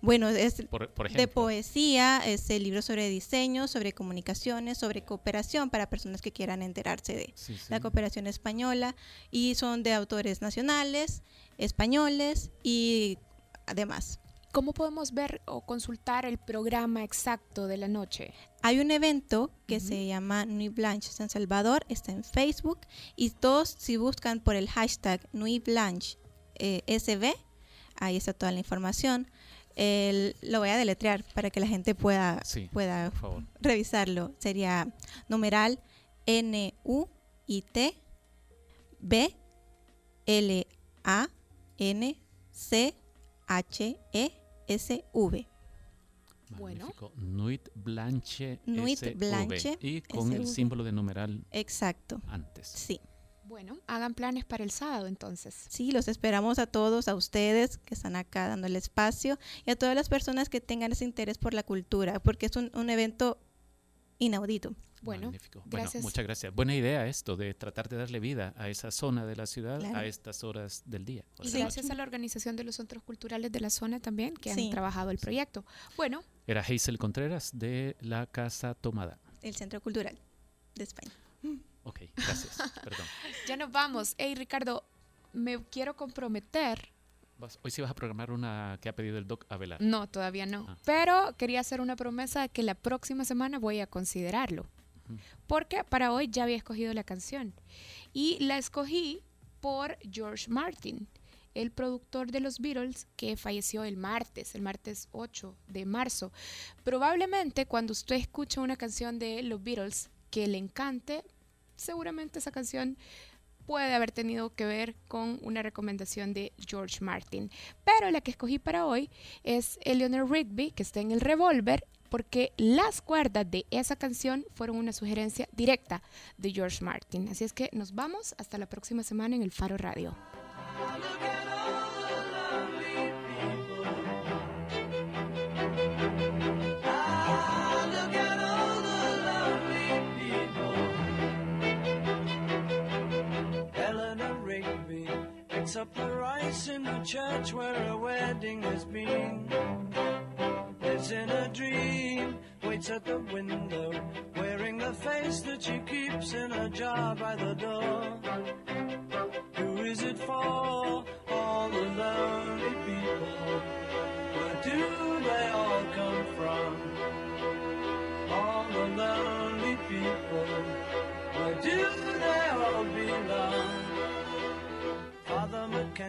[0.00, 5.90] Bueno, es Por, por de poesía, este libro sobre diseño, sobre comunicaciones, sobre cooperación para
[5.90, 7.64] personas que quieran enterarse de Sí, sí.
[7.68, 8.94] la cooperación española
[9.32, 11.22] y son de autores nacionales,
[11.58, 13.18] españoles y
[13.66, 14.20] además.
[14.56, 18.32] ¿Cómo podemos ver o consultar el programa exacto de la noche?
[18.62, 22.78] Hay un evento que se llama Nuit Blanche San Salvador, está en Facebook
[23.16, 26.16] y todos si buscan por el hashtag Nuit Blanche
[26.54, 27.34] eh, SB,
[27.96, 29.30] ahí está toda la información.
[29.74, 33.12] El- lo voy a deletrear para que la gente pueda, Sí, pueda
[33.60, 34.32] revisarlo.
[34.38, 34.88] Sería
[35.28, 35.80] numeral
[36.24, 37.08] N U
[37.46, 37.94] I T
[39.00, 39.36] B
[40.24, 40.66] L
[41.04, 41.28] A
[41.76, 42.18] N
[42.52, 42.94] C
[43.48, 45.48] H E S V.
[46.50, 46.86] Bueno.
[46.86, 47.12] Magnífico.
[47.16, 48.60] Nuit Blanche.
[48.66, 50.54] Nuit SV, Blanche Y con el SV.
[50.54, 52.20] símbolo de numeral Exacto.
[52.28, 52.68] antes.
[52.68, 53.00] Sí.
[53.44, 55.54] Bueno, hagan planes para el sábado entonces.
[55.68, 59.76] Sí, los esperamos a todos, a ustedes que están acá dando el espacio y a
[59.76, 63.38] todas las personas que tengan ese interés por la cultura, porque es un, un evento
[64.18, 64.74] inaudito.
[65.02, 65.62] Bueno, Magnífico.
[65.66, 65.92] gracias.
[65.94, 66.54] Bueno, muchas gracias.
[66.54, 69.98] Buena idea esto de tratar de darle vida a esa zona de la ciudad Claro.
[69.98, 71.24] a estas horas del día.
[71.42, 71.92] Y gracias noche.
[71.92, 74.64] a la organización de los centros culturales de la zona también que Sí.
[74.66, 75.64] han trabajado el proyecto.
[75.96, 79.18] Bueno, Era Hazel Contreras de la Casa Tomada.
[79.42, 80.18] El Centro Cultural
[80.74, 81.12] de España.
[81.84, 82.56] Ok, gracias.
[82.84, 83.06] Perdón.
[83.46, 84.14] ya nos vamos.
[84.18, 84.84] Hey Ricardo,
[85.32, 86.88] me quiero comprometer
[87.38, 89.80] Vas- Hoy sí vas a programar una que ha pedido el doc Avelar.
[89.80, 90.64] No, todavía no.
[90.68, 90.76] Ah.
[90.84, 94.66] Pero quería hacer una promesa de que la próxima semana voy a considerarlo.
[95.46, 97.54] Porque para hoy ya había escogido la canción.
[98.12, 99.22] Y la escogí
[99.60, 101.06] por George Martin,
[101.54, 106.32] el productor de los Beatles que falleció el martes, el martes 8 de marzo.
[106.82, 111.22] Probablemente cuando usted escucha una canción de los Beatles que le encante,
[111.76, 112.96] seguramente esa canción
[113.66, 117.50] puede haber tenido que ver con una recomendación de George Martin.
[117.84, 119.10] Pero la que escogí para hoy
[119.42, 124.76] es Eleanor Rigby, que está en el revólver, porque las cuerdas de esa canción fueron
[124.76, 126.02] una sugerencia directa
[126.38, 127.28] de George Martin.
[127.28, 130.16] Así es que nos vamos hasta la próxima semana en el Faro Radio.
[145.66, 149.48] Picks up the rice in the church where a wedding has been.
[150.80, 153.90] Lives in a dream, waits at the window,
[154.36, 158.65] wearing the face that she keeps in a jar by the door.